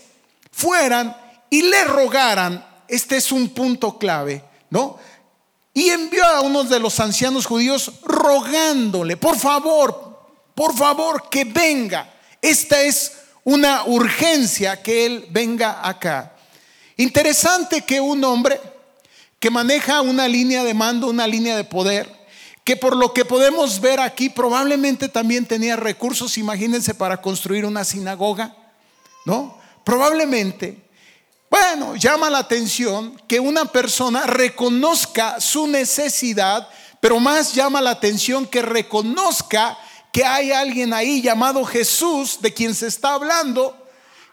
fueran 0.51 1.17
y 1.49 1.63
le 1.63 1.85
rogaran. 1.85 2.67
Este 2.89 3.19
es 3.19 3.31
un 3.31 3.51
punto 3.51 3.97
clave, 3.97 4.43
¿no? 4.71 4.99
Y 5.73 5.91
envió 5.91 6.25
a 6.25 6.41
uno 6.41 6.65
de 6.65 6.81
los 6.81 6.99
ancianos 6.99 7.47
judíos 7.47 7.93
rogándole, 8.03 9.17
por 9.17 9.39
favor, 9.39 10.19
por 10.53 10.77
favor, 10.77 11.29
que 11.31 11.45
venga. 11.45 12.13
Esta 12.41 12.83
es 12.83 13.22
una 13.45 13.85
urgencia 13.85 14.83
que 14.83 15.07
él 15.07 15.27
venga 15.31 15.87
acá. 15.87 16.33
Interesante 16.97 17.83
que 17.83 18.01
un 18.01 18.23
hombre 18.25 18.61
que 19.41 19.51
maneja 19.51 20.03
una 20.03 20.29
línea 20.29 20.63
de 20.63 20.75
mando, 20.75 21.09
una 21.09 21.27
línea 21.27 21.57
de 21.57 21.65
poder, 21.65 22.09
que 22.65 22.77
por 22.77 22.97
lo 22.97 23.13
que 23.13 23.25
podemos 23.25 23.81
ver 23.81 23.99
aquí 23.99 24.29
probablemente 24.29 25.09
también 25.09 25.47
tenía 25.47 25.75
recursos, 25.75 26.39
imagínense, 26.39 26.95
para 26.95 27.21
construir 27.21 27.67
una 27.67 27.83
sinagoga, 27.83 28.55
¿no? 29.27 29.59
Probablemente. 29.85 30.79
Bueno, 31.51 31.97
llama 31.97 32.31
la 32.31 32.39
atención 32.39 33.21
que 33.27 33.41
una 33.41 33.65
persona 33.65 34.27
reconozca 34.27 35.41
su 35.41 35.67
necesidad, 35.67 36.69
pero 37.01 37.19
más 37.19 37.53
llama 37.53 37.81
la 37.81 37.91
atención 37.91 38.47
que 38.47 38.63
reconozca 38.63 39.77
que 40.13 40.25
hay 40.25 40.53
alguien 40.53 40.93
ahí 40.93 41.23
llamado 41.23 41.65
Jesús, 41.65 42.39
de 42.43 42.53
quien 42.53 42.75
se 42.75 42.87
está 42.87 43.15
hablando, 43.15 43.75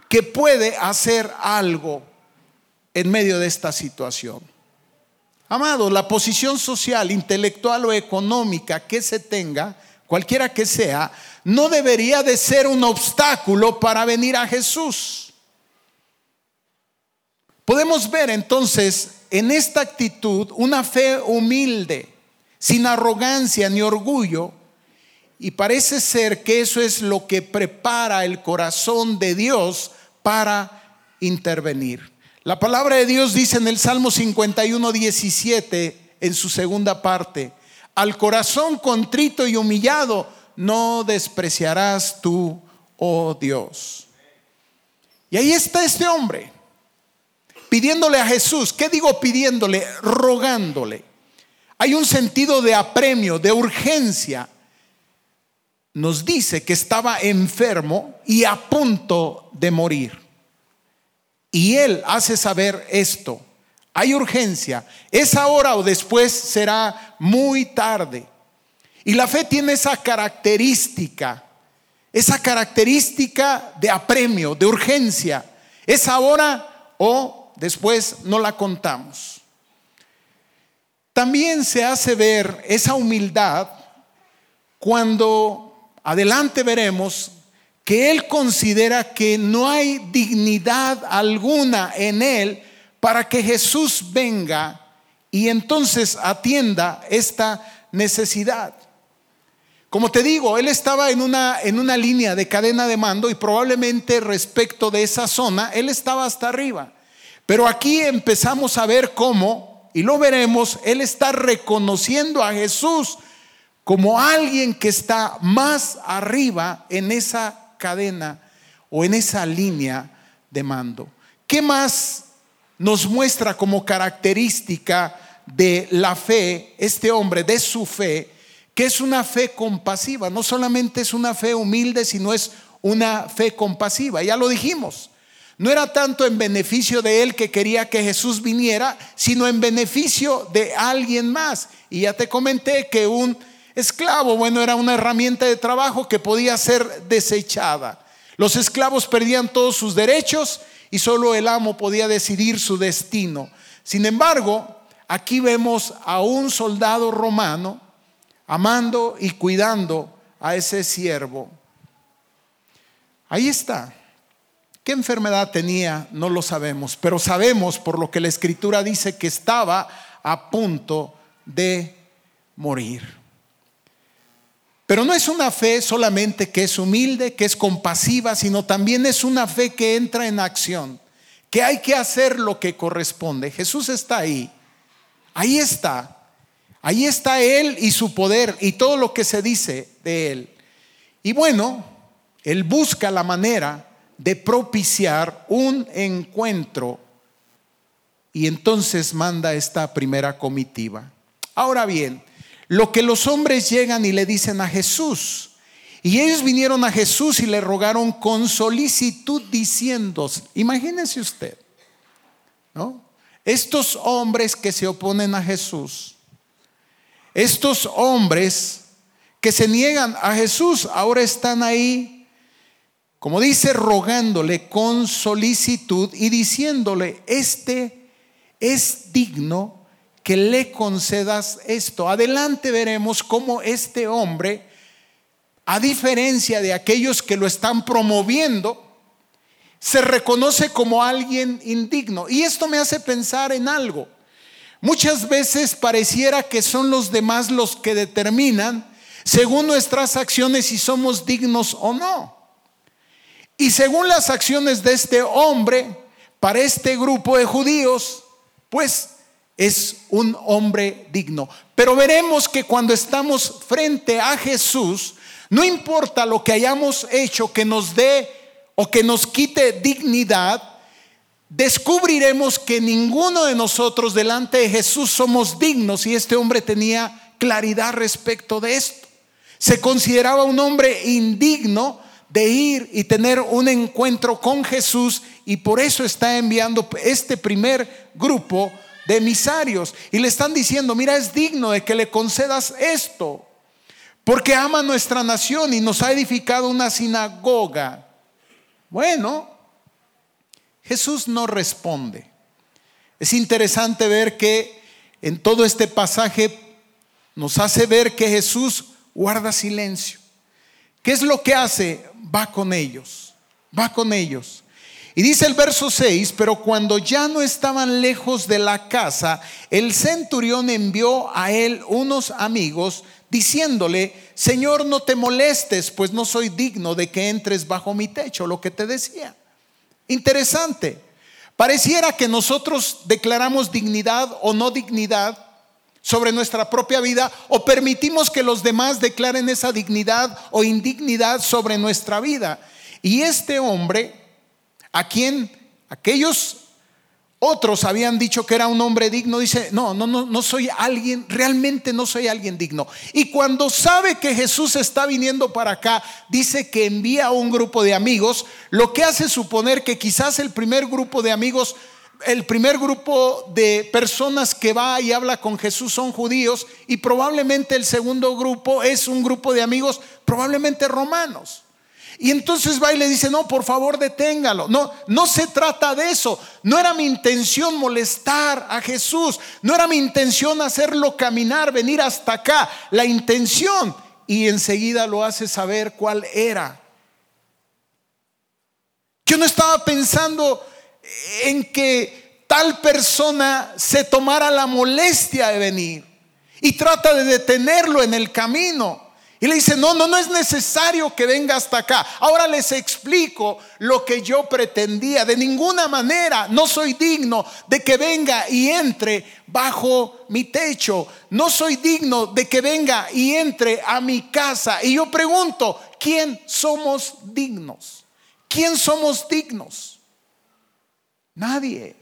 que 0.10 0.22
puede 0.22 0.76
hacer 0.76 1.34
algo 1.40 2.04
en 2.94 3.10
medio 3.10 3.40
de 3.40 3.48
esta 3.48 3.72
situación. 3.72 4.42
Amado, 5.48 5.90
la 5.90 6.08
posición 6.08 6.60
social, 6.60 7.10
intelectual 7.12 7.86
o 7.86 7.94
económica 7.94 8.82
que 8.82 9.02
se 9.02 9.20
tenga, 9.20 9.76
cualquiera 10.06 10.54
que 10.54 10.66
sea, 10.66 11.12
no 11.46 11.70
debería 11.70 12.24
de 12.24 12.36
ser 12.36 12.68
un 12.68 12.84
obstáculo 12.84 13.80
para 13.80 14.04
venir 14.04 14.36
a 14.36 14.46
Jesús. 14.48 15.34
Podemos 17.64 18.10
ver 18.12 18.30
entonces 18.30 19.12
en 19.32 19.50
esta 19.50 19.80
actitud 19.82 20.50
una 20.56 20.84
fe 20.84 21.20
humilde, 21.20 22.10
sin 22.58 22.86
arrogancia 22.86 23.70
ni 23.70 23.82
orgullo, 23.82 24.59
y 25.40 25.52
parece 25.52 26.02
ser 26.02 26.44
que 26.44 26.60
eso 26.60 26.82
es 26.82 27.02
lo 27.02 27.26
que 27.26 27.42
prepara 27.42 28.26
el 28.26 28.42
corazón 28.42 29.18
de 29.20 29.36
Dios 29.36 29.92
para 30.22 31.00
intervenir. 31.22 32.12
La 32.44 32.60
palabra 32.60 32.98
de 32.98 33.06
Dios 33.06 33.34
dice 33.34 33.56
en 33.58 33.68
el 33.70 33.80
Salmo 33.80 34.12
51, 34.12 34.92
17, 34.92 36.16
en 36.20 36.34
su 36.34 36.50
segunda 36.50 37.02
parte, 37.02 37.54
al 37.96 38.18
corazón 38.18 38.78
contrito 38.78 39.48
y 39.48 39.56
humillado 39.56 40.30
no 40.58 41.06
despreciarás 41.06 42.22
tú, 42.22 42.62
oh 42.98 43.38
Dios. 43.40 44.08
Y 45.30 45.38
ahí 45.38 45.54
está 45.54 45.86
este 45.86 46.06
hombre, 46.06 46.52
pidiéndole 47.70 48.20
a 48.20 48.26
Jesús, 48.26 48.74
¿qué 48.74 48.90
digo 48.90 49.22
pidiéndole? 49.22 49.86
Rogándole. 50.02 51.06
Hay 51.78 51.94
un 51.94 52.06
sentido 52.06 52.62
de 52.62 52.76
apremio, 52.76 53.40
de 53.40 53.54
urgencia. 53.54 54.50
Nos 55.94 56.24
dice 56.24 56.64
que 56.64 56.74
estaba 56.74 57.20
enfermo 57.20 58.16
y 58.26 58.44
a 58.44 58.56
punto 58.56 59.50
de 59.54 59.72
morir. 59.72 60.20
Y 61.52 61.76
Él 61.76 62.04
hace 62.06 62.38
saber 62.38 62.86
esto. 62.90 63.42
Hay 63.94 64.14
urgencia. 64.14 64.86
Es 65.12 65.36
ahora 65.36 65.76
o 65.76 65.84
después 65.84 66.32
será 66.32 67.16
muy 67.20 67.66
tarde. 67.66 68.28
Y 69.04 69.14
la 69.14 69.28
fe 69.28 69.44
tiene 69.44 69.74
esa 69.74 69.98
característica, 69.98 71.44
esa 72.14 72.40
característica 72.42 73.74
de 73.80 73.90
apremio, 73.90 74.54
de 74.54 74.66
urgencia. 74.68 75.44
Es 75.86 76.08
ahora 76.08 76.94
o 76.98 77.52
después 77.56 78.18
no 78.26 78.38
la 78.38 78.56
contamos. 78.56 79.42
También 81.14 81.66
se 81.66 81.84
hace 81.84 82.16
ver 82.16 82.64
esa 82.68 82.94
humildad 82.94 83.68
cuando 84.78 85.69
adelante 86.10 86.64
veremos 86.64 87.32
que 87.84 88.10
él 88.10 88.28
considera 88.28 89.14
que 89.14 89.38
no 89.38 89.70
hay 89.70 90.00
dignidad 90.12 91.04
alguna 91.08 91.94
en 91.96 92.24
él 92.24 92.64
para 93.00 93.30
que 93.30 93.44
Jesús 93.44 94.06
venga 94.12 94.82
y 95.30 95.50
entonces 95.50 96.18
atienda 96.20 97.04
esta 97.12 97.88
necesidad. 97.92 98.74
Como 99.92 100.10
te 100.10 100.24
digo, 100.24 100.58
él 100.58 100.68
estaba 100.68 101.12
en 101.12 101.22
una, 101.22 101.62
en 101.62 101.78
una 101.78 101.96
línea 101.96 102.34
de 102.34 102.48
cadena 102.48 102.88
de 102.88 102.98
mando 102.98 103.30
y 103.30 103.36
probablemente 103.36 104.20
respecto 104.20 104.90
de 104.90 105.04
esa 105.04 105.28
zona, 105.28 105.70
él 105.76 105.90
estaba 105.90 106.26
hasta 106.26 106.50
arriba. 106.50 106.92
Pero 107.46 107.68
aquí 107.68 108.02
empezamos 108.02 108.80
a 108.80 108.88
ver 108.88 109.14
cómo, 109.14 109.92
y 109.94 110.02
lo 110.02 110.18
veremos, 110.18 110.80
él 110.86 111.02
está 111.02 111.34
reconociendo 111.34 112.44
a 112.44 112.52
Jesús 112.52 113.20
como 113.90 114.20
alguien 114.20 114.76
que 114.76 114.90
está 114.90 115.40
más 115.42 115.98
arriba 116.06 116.86
en 116.92 117.12
esa 117.12 117.74
cadena 117.80 118.40
o 118.88 119.04
en 119.04 119.16
esa 119.16 119.48
línea 119.48 120.12
de 120.52 120.62
mando. 120.62 121.10
¿Qué 121.48 121.60
más 121.60 122.26
nos 122.78 123.08
muestra 123.08 123.58
como 123.58 123.84
característica 123.84 125.42
de 125.48 125.88
la 125.90 126.16
fe, 126.16 126.76
este 126.78 127.10
hombre, 127.10 127.44
de 127.44 127.58
su 127.58 127.84
fe, 127.84 128.30
que 128.76 128.86
es 128.86 129.02
una 129.02 129.24
fe 129.24 129.54
compasiva? 129.56 130.30
No 130.30 130.44
solamente 130.44 131.02
es 131.02 131.12
una 131.12 131.34
fe 131.34 131.56
humilde, 131.56 132.06
sino 132.06 132.32
es 132.32 132.52
una 132.84 133.24
fe 133.24 133.56
compasiva. 133.56 134.22
Ya 134.22 134.38
lo 134.38 134.50
dijimos. 134.50 135.10
No 135.58 135.72
era 135.72 135.92
tanto 135.92 136.28
en 136.28 136.38
beneficio 136.38 137.02
de 137.02 137.24
él 137.24 137.34
que 137.34 137.50
quería 137.50 137.90
que 137.90 138.04
Jesús 138.04 138.44
viniera, 138.44 138.96
sino 139.16 139.48
en 139.48 139.60
beneficio 139.60 140.48
de 140.54 140.76
alguien 140.76 141.32
más. 141.32 141.70
Y 141.90 142.02
ya 142.02 142.14
te 142.14 142.30
comenté 142.30 142.88
que 142.92 143.08
un 143.08 143.36
esclavo, 143.76 144.38
bueno, 144.38 144.62
era 144.62 144.76
una 144.76 144.96
herramienta 144.96 145.46
de 145.46 145.56
trabajo 145.56 146.08
que 146.08 146.20
podía 146.20 146.58
ser 146.58 147.04
desechada. 147.08 148.00
Los 148.38 148.56
esclavos 148.56 149.08
perdían 149.08 149.52
todos 149.52 149.76
sus 149.76 149.96
derechos 149.96 150.62
y 150.92 151.00
solo 151.00 151.36
el 151.36 151.48
amo 151.48 151.78
podía 151.78 152.08
decidir 152.08 152.60
su 152.60 152.78
destino. 152.78 153.50
Sin 153.84 154.06
embargo, 154.06 154.80
aquí 155.08 155.40
vemos 155.40 155.94
a 156.06 156.22
un 156.22 156.50
soldado 156.50 157.12
romano 157.12 157.82
amando 158.48 159.16
y 159.20 159.32
cuidando 159.32 160.12
a 160.40 160.56
ese 160.56 160.84
siervo. 160.84 161.52
Ahí 163.30 163.48
está. 163.48 163.94
¿Qué 164.84 164.94
enfermedad 164.94 165.52
tenía? 165.52 166.08
No 166.12 166.30
lo 166.30 166.42
sabemos, 166.42 166.98
pero 166.98 167.20
sabemos 167.20 167.78
por 167.78 168.00
lo 168.00 168.10
que 168.10 168.20
la 168.20 168.28
escritura 168.28 168.82
dice 168.82 169.18
que 169.18 169.28
estaba 169.28 169.88
a 170.24 170.50
punto 170.50 171.14
de 171.46 171.96
morir. 172.56 173.19
Pero 174.90 175.06
no 175.06 175.14
es 175.14 175.28
una 175.28 175.52
fe 175.52 175.84
solamente 175.84 176.50
que 176.50 176.64
es 176.64 176.80
humilde, 176.80 177.36
que 177.36 177.46
es 177.46 177.56
compasiva, 177.56 178.36
sino 178.36 178.66
también 178.66 179.06
es 179.06 179.24
una 179.24 179.46
fe 179.46 179.76
que 179.76 179.96
entra 179.96 180.28
en 180.28 180.40
acción, 180.40 181.00
que 181.52 181.62
hay 181.62 181.80
que 181.80 181.94
hacer 181.94 182.40
lo 182.40 182.60
que 182.60 182.76
corresponde. 182.76 183.52
Jesús 183.52 183.88
está 183.90 184.18
ahí, 184.18 184.52
ahí 185.36 185.60
está, 185.60 186.24
ahí 186.82 187.06
está 187.06 187.40
Él 187.40 187.78
y 187.80 187.92
su 187.92 188.16
poder 188.16 188.58
y 188.62 188.72
todo 188.72 188.98
lo 188.98 189.14
que 189.14 189.24
se 189.26 189.44
dice 189.44 189.90
de 190.04 190.32
Él. 190.32 190.50
Y 191.22 191.34
bueno, 191.34 191.86
Él 192.44 192.64
busca 192.64 193.12
la 193.12 193.22
manera 193.22 193.88
de 194.18 194.36
propiciar 194.36 195.46
un 195.50 195.88
encuentro 195.94 197.00
y 198.34 198.48
entonces 198.48 199.14
manda 199.14 199.54
esta 199.54 199.94
primera 199.94 200.40
comitiva. 200.40 201.12
Ahora 201.54 201.86
bien, 201.86 202.24
lo 202.70 202.92
que 202.92 203.02
los 203.02 203.28
hombres 203.28 203.70
llegan 203.70 204.06
y 204.06 204.12
le 204.12 204.26
dicen 204.26 204.62
a 204.62 204.68
Jesús. 204.68 205.50
Y 206.04 206.22
ellos 206.22 206.44
vinieron 206.44 206.86
a 206.86 206.92
Jesús 206.92 207.40
y 207.40 207.48
le 207.48 207.60
rogaron 207.60 208.14
con 208.14 208.48
solicitud 208.48 209.42
diciendo, 209.52 210.32
imagínense 210.54 211.20
usted, 211.20 211.58
¿no? 212.74 213.04
Estos 213.44 213.98
hombres 214.04 214.56
que 214.56 214.72
se 214.72 214.88
oponen 214.88 215.34
a 215.34 215.44
Jesús, 215.44 216.16
estos 217.34 217.90
hombres 217.96 218.82
que 219.42 219.52
se 219.52 219.68
niegan 219.68 220.16
a 220.22 220.36
Jesús, 220.36 220.88
ahora 220.94 221.22
están 221.22 221.64
ahí, 221.64 222.28
como 223.18 223.42
dice, 223.42 223.74
rogándole 223.74 224.70
con 224.70 225.08
solicitud 225.08 226.14
y 226.14 226.30
diciéndole, 226.30 227.24
este 227.26 228.12
es 228.60 229.12
digno 229.12 229.79
que 230.24 230.38
le 230.38 230.72
concedas 230.72 231.60
esto. 231.66 232.10
Adelante 232.10 232.72
veremos 232.72 233.24
cómo 233.24 233.62
este 233.62 234.08
hombre, 234.08 234.68
a 235.66 235.80
diferencia 235.80 236.62
de 236.62 236.74
aquellos 236.74 237.22
que 237.22 237.38
lo 237.38 237.48
están 237.48 237.86
promoviendo, 237.86 238.86
se 239.80 240.02
reconoce 240.02 240.70
como 240.70 241.04
alguien 241.04 241.60
indigno. 241.64 242.28
Y 242.30 242.44
esto 242.44 242.68
me 242.68 242.78
hace 242.78 243.00
pensar 243.00 243.52
en 243.52 243.68
algo, 243.68 244.08
Muchas 244.82 245.28
veces 245.28 245.76
pareciera 245.76 246.44
que 246.44 246.62
son 246.62 246.90
los 246.90 247.12
demás 247.12 247.52
los 247.52 247.76
que 247.76 247.94
determinan, 247.94 248.90
según 249.26 249.68
nuestras 249.68 250.16
acciones, 250.16 250.68
si 250.68 250.78
somos 250.78 251.26
dignos 251.26 251.76
o 251.80 251.94
no. 251.94 252.38
Y 253.58 253.72
según 253.72 254.08
las 254.08 254.30
acciones 254.30 254.82
de 254.82 254.94
este 254.94 255.22
hombre, 255.22 255.98
para 256.40 256.60
este 256.60 256.96
grupo 256.96 257.38
de 257.38 257.44
judíos, 257.44 258.24
pues 258.70 259.10
es 259.60 260.06
un 260.10 260.38
hombre 260.46 261.08
digno. 261.12 261.50
Pero 261.76 261.94
veremos 261.94 262.48
que 262.48 262.64
cuando 262.64 262.94
estamos 262.94 263.60
frente 263.68 264.18
a 264.18 264.38
Jesús, 264.38 265.16
no 265.50 265.66
importa 265.66 266.26
lo 266.26 266.42
que 266.46 266.54
hayamos 266.54 267.06
hecho 267.12 267.52
que 267.52 267.66
nos 267.66 267.94
dé 267.94 268.30
o 268.76 268.90
que 268.90 269.04
nos 269.04 269.28
quite 269.28 269.74
dignidad, 269.74 270.64
descubriremos 271.50 272.58
que 272.58 272.80
ninguno 272.80 273.44
de 273.44 273.54
nosotros 273.54 274.14
delante 274.14 274.60
de 274.60 274.70
Jesús 274.70 275.10
somos 275.10 275.60
dignos 275.60 276.06
y 276.06 276.16
este 276.16 276.38
hombre 276.38 276.62
tenía 276.62 277.34
claridad 277.38 277.92
respecto 277.92 278.62
de 278.62 278.78
esto. 278.78 279.10
Se 279.58 279.82
consideraba 279.82 280.44
un 280.44 280.58
hombre 280.60 281.04
indigno 281.04 282.00
de 282.30 282.48
ir 282.48 282.90
y 282.94 283.04
tener 283.04 283.42
un 283.42 283.68
encuentro 283.68 284.40
con 284.40 284.64
Jesús 284.64 285.22
y 285.44 285.58
por 285.58 285.82
eso 285.82 286.06
está 286.06 286.38
enviando 286.38 286.88
este 287.04 287.36
primer 287.36 288.12
grupo 288.16 288.72
de 289.10 289.18
emisarios 289.18 289.96
y 290.12 290.20
le 290.20 290.28
están 290.28 290.54
diciendo, 290.54 290.94
mira, 290.94 291.18
es 291.18 291.34
digno 291.34 291.72
de 291.72 291.84
que 291.84 291.96
le 291.96 292.12
concedas 292.12 292.76
esto, 292.80 293.44
porque 294.24 294.54
ama 294.54 294.84
nuestra 294.84 295.24
nación 295.24 295.74
y 295.74 295.82
nos 295.82 296.04
ha 296.04 296.12
edificado 296.12 296.70
una 296.70 296.92
sinagoga. 296.92 298.08
Bueno, 298.88 299.50
Jesús 300.84 301.28
no 301.28 301.48
responde. 301.48 302.30
Es 303.20 303.34
interesante 303.34 304.08
ver 304.08 304.38
que 304.38 304.80
en 305.24 305.42
todo 305.42 305.66
este 305.66 305.88
pasaje 305.88 306.78
nos 307.34 307.58
hace 307.58 307.88
ver 307.88 308.16
que 308.16 308.30
Jesús 308.30 308.90
guarda 309.16 309.52
silencio. 309.52 310.20
¿Qué 311.02 311.14
es 311.14 311.24
lo 311.24 311.42
que 311.42 311.56
hace? 311.56 312.06
Va 312.34 312.52
con 312.52 312.74
ellos, 312.74 313.34
va 313.78 313.92
con 313.92 314.14
ellos. 314.14 314.64
Y 315.16 315.22
dice 315.22 315.46
el 315.48 315.54
verso 315.54 315.90
6, 315.90 316.34
pero 316.38 316.62
cuando 316.62 316.98
ya 316.98 317.28
no 317.28 317.42
estaban 317.42 318.02
lejos 318.02 318.48
de 318.48 318.60
la 318.60 318.88
casa, 318.88 319.42
el 319.70 319.94
centurión 319.94 320.70
envió 320.70 321.36
a 321.36 321.52
él 321.52 321.82
unos 321.88 322.32
amigos 322.32 323.04
diciéndole, 323.30 324.14
Señor, 324.36 324.86
no 324.86 325.02
te 325.02 325.16
molestes, 325.16 325.92
pues 325.92 326.12
no 326.12 326.26
soy 326.26 326.50
digno 326.50 326.96
de 326.96 327.10
que 327.10 327.30
entres 327.30 327.68
bajo 327.68 327.94
mi 327.94 328.08
techo, 328.08 328.48
lo 328.48 328.62
que 328.62 328.72
te 328.72 328.88
decía. 328.88 329.36
Interesante. 330.08 331.02
Pareciera 331.56 332.14
que 332.14 332.28
nosotros 332.28 333.00
declaramos 333.06 333.72
dignidad 333.72 334.38
o 334.42 334.54
no 334.54 334.72
dignidad 334.72 335.46
sobre 336.02 336.32
nuestra 336.32 336.70
propia 336.70 337.02
vida 337.02 337.32
o 337.50 337.66
permitimos 337.66 338.30
que 338.30 338.44
los 338.44 338.64
demás 338.64 339.02
declaren 339.02 339.50
esa 339.50 339.72
dignidad 339.72 340.38
o 340.52 340.64
indignidad 340.64 341.42
sobre 341.42 341.78
nuestra 341.78 342.20
vida. 342.20 342.60
Y 343.02 343.22
este 343.22 343.60
hombre, 343.60 344.19
a 344.92 345.08
quien 345.08 345.52
aquellos 345.90 346.70
otros 347.40 347.86
habían 347.86 348.20
dicho 348.20 348.46
que 348.46 348.56
era 348.56 348.68
un 348.68 348.82
hombre 348.82 349.10
digno, 349.10 349.40
dice, 349.40 349.70
no, 349.72 349.94
no, 349.94 350.06
no, 350.06 350.26
no 350.26 350.42
soy 350.42 350.70
alguien, 350.78 351.26
realmente 351.30 351.94
no 351.94 352.06
soy 352.06 352.28
alguien 352.28 352.58
digno. 352.58 352.86
Y 353.14 353.32
cuando 353.32 353.70
sabe 353.70 354.16
que 354.16 354.36
Jesús 354.36 354.76
está 354.76 355.06
viniendo 355.06 355.54
para 355.54 355.72
acá, 355.72 356.04
dice 356.28 356.70
que 356.70 356.86
envía 356.86 357.28
a 357.28 357.32
un 357.32 357.50
grupo 357.50 357.82
de 357.82 357.94
amigos, 357.94 358.46
lo 358.72 358.92
que 358.92 359.06
hace 359.06 359.30
suponer 359.30 359.86
que 359.86 359.98
quizás 359.98 360.38
el 360.40 360.52
primer 360.52 360.88
grupo 360.88 361.22
de 361.22 361.32
amigos, 361.32 361.78
el 362.26 362.46
primer 362.46 362.78
grupo 362.78 363.50
de 363.56 363.90
personas 363.94 364.54
que 364.54 364.74
va 364.74 365.00
y 365.00 365.14
habla 365.14 365.38
con 365.38 365.58
Jesús 365.58 365.94
son 365.94 366.12
judíos 366.12 366.68
y 366.88 366.98
probablemente 366.98 367.76
el 367.76 367.86
segundo 367.86 368.36
grupo 368.36 368.84
es 368.84 369.08
un 369.08 369.24
grupo 369.24 369.54
de 369.54 369.62
amigos 369.62 370.02
probablemente 370.26 370.90
romanos. 370.90 371.64
Y 372.22 372.32
entonces 372.32 372.84
va 372.84 372.92
y 372.92 372.98
le 372.98 373.08
dice, 373.08 373.30
no, 373.30 373.48
por 373.48 373.64
favor 373.64 373.98
deténgalo. 373.98 374.68
No, 374.68 374.92
no 375.08 375.26
se 375.26 375.48
trata 375.48 375.96
de 375.96 376.12
eso. 376.12 376.38
No 376.64 376.78
era 376.78 376.94
mi 376.94 377.06
intención 377.06 377.78
molestar 377.78 378.68
a 378.70 378.82
Jesús. 378.82 379.40
No 379.62 379.74
era 379.74 379.88
mi 379.88 379.96
intención 379.96 380.62
hacerlo 380.62 381.16
caminar, 381.16 381.72
venir 381.72 382.02
hasta 382.02 382.34
acá. 382.34 382.70
La 382.92 383.06
intención. 383.06 383.96
Y 384.28 384.50
enseguida 384.50 385.08
lo 385.08 385.24
hace 385.24 385.48
saber 385.48 385.94
cuál 385.94 386.26
era. 386.34 386.82
Yo 389.26 389.38
no 389.38 389.46
estaba 389.46 389.86
pensando 389.86 390.68
en 391.44 391.72
que 391.72 392.44
tal 392.48 392.80
persona 392.80 393.74
se 393.78 394.04
tomara 394.04 394.52
la 394.52 394.68
molestia 394.68 395.48
de 395.48 395.60
venir 395.60 396.06
y 396.60 396.74
trata 396.74 397.14
de 397.14 397.24
detenerlo 397.24 398.04
en 398.04 398.14
el 398.14 398.34
camino. 398.34 399.09
Y 399.42 399.48
le 399.48 399.56
dice, 399.56 399.78
no, 399.78 399.94
no, 399.94 400.06
no 400.06 400.18
es 400.18 400.30
necesario 400.30 401.16
que 401.16 401.26
venga 401.26 401.56
hasta 401.56 401.78
acá. 401.78 402.06
Ahora 402.20 402.46
les 402.46 402.74
explico 402.74 403.58
lo 403.78 404.04
que 404.04 404.22
yo 404.22 404.50
pretendía. 404.50 405.24
De 405.24 405.38
ninguna 405.38 405.88
manera 405.88 406.50
no 406.50 406.68
soy 406.68 406.94
digno 406.94 407.46
de 407.68 407.82
que 407.82 407.96
venga 407.96 408.50
y 408.50 408.70
entre 408.70 409.26
bajo 409.48 410.26
mi 410.28 410.44
techo. 410.46 411.08
No 411.30 411.50
soy 411.50 411.78
digno 411.78 412.26
de 412.28 412.50
que 412.50 412.60
venga 412.60 413.08
y 413.14 413.36
entre 413.36 413.82
a 413.86 414.02
mi 414.02 414.24
casa. 414.24 414.84
Y 414.84 414.96
yo 414.96 415.10
pregunto, 415.10 415.80
¿quién 415.98 416.38
somos 416.46 417.14
dignos? 417.24 418.04
¿Quién 418.50 418.76
somos 418.76 419.26
dignos? 419.30 420.02
Nadie. 421.34 421.96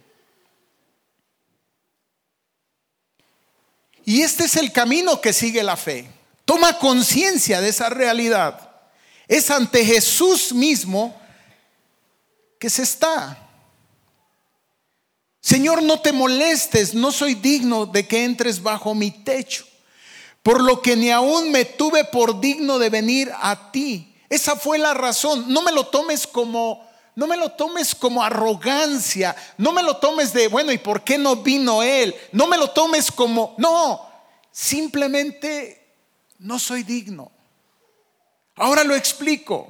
Y 4.05 4.23
este 4.23 4.45
es 4.45 4.55
el 4.55 4.71
camino 4.71 5.21
que 5.21 5.33
sigue 5.33 5.61
la 5.61 5.77
fe. 5.77 6.16
Toma 6.47 6.79
conciencia 6.79 7.59
de 7.59 7.67
esa 7.67 7.89
realidad. 7.89 8.71
Es 9.27 9.51
ante 9.51 9.83
Jesús 9.83 10.53
mismo 10.53 11.13
que 12.57 12.69
se 12.69 12.83
está. 12.83 13.37
Señor, 15.41 15.83
no 15.83 15.99
te 15.99 16.13
molestes, 16.13 16.93
no 16.93 17.11
soy 17.11 17.35
digno 17.35 17.85
de 17.85 18.07
que 18.07 18.23
entres 18.23 18.63
bajo 18.63 18.95
mi 18.95 19.11
techo, 19.11 19.65
por 20.41 20.63
lo 20.63 20.81
que 20.81 20.95
ni 20.95 21.11
aún 21.11 21.51
me 21.51 21.65
tuve 21.65 22.05
por 22.05 22.39
digno 22.39 22.79
de 22.79 22.91
venir 22.91 23.29
a 23.41 23.69
ti. 23.73 24.15
Esa 24.29 24.55
fue 24.55 24.77
la 24.77 24.93
razón. 24.93 25.51
No 25.51 25.61
me 25.61 25.73
lo 25.73 25.87
tomes 25.87 26.25
como 26.25 26.87
no 27.15 27.27
me 27.27 27.35
lo 27.35 27.51
tomes 27.51 27.93
como 27.93 28.23
arrogancia, 28.23 29.35
no 29.57 29.73
me 29.73 29.83
lo 29.83 29.97
tomes 29.97 30.31
de, 30.31 30.47
bueno, 30.47 30.71
¿y 30.71 30.77
por 30.77 31.03
qué 31.03 31.17
no 31.17 31.35
vino 31.37 31.83
él? 31.83 32.15
No 32.31 32.47
me 32.47 32.57
lo 32.57 32.69
tomes 32.69 33.11
como, 33.11 33.53
no, 33.57 34.07
simplemente 34.51 35.86
no 36.39 36.59
soy 36.59 36.83
digno. 36.83 37.31
Ahora 38.55 38.83
lo 38.83 38.95
explico. 38.95 39.67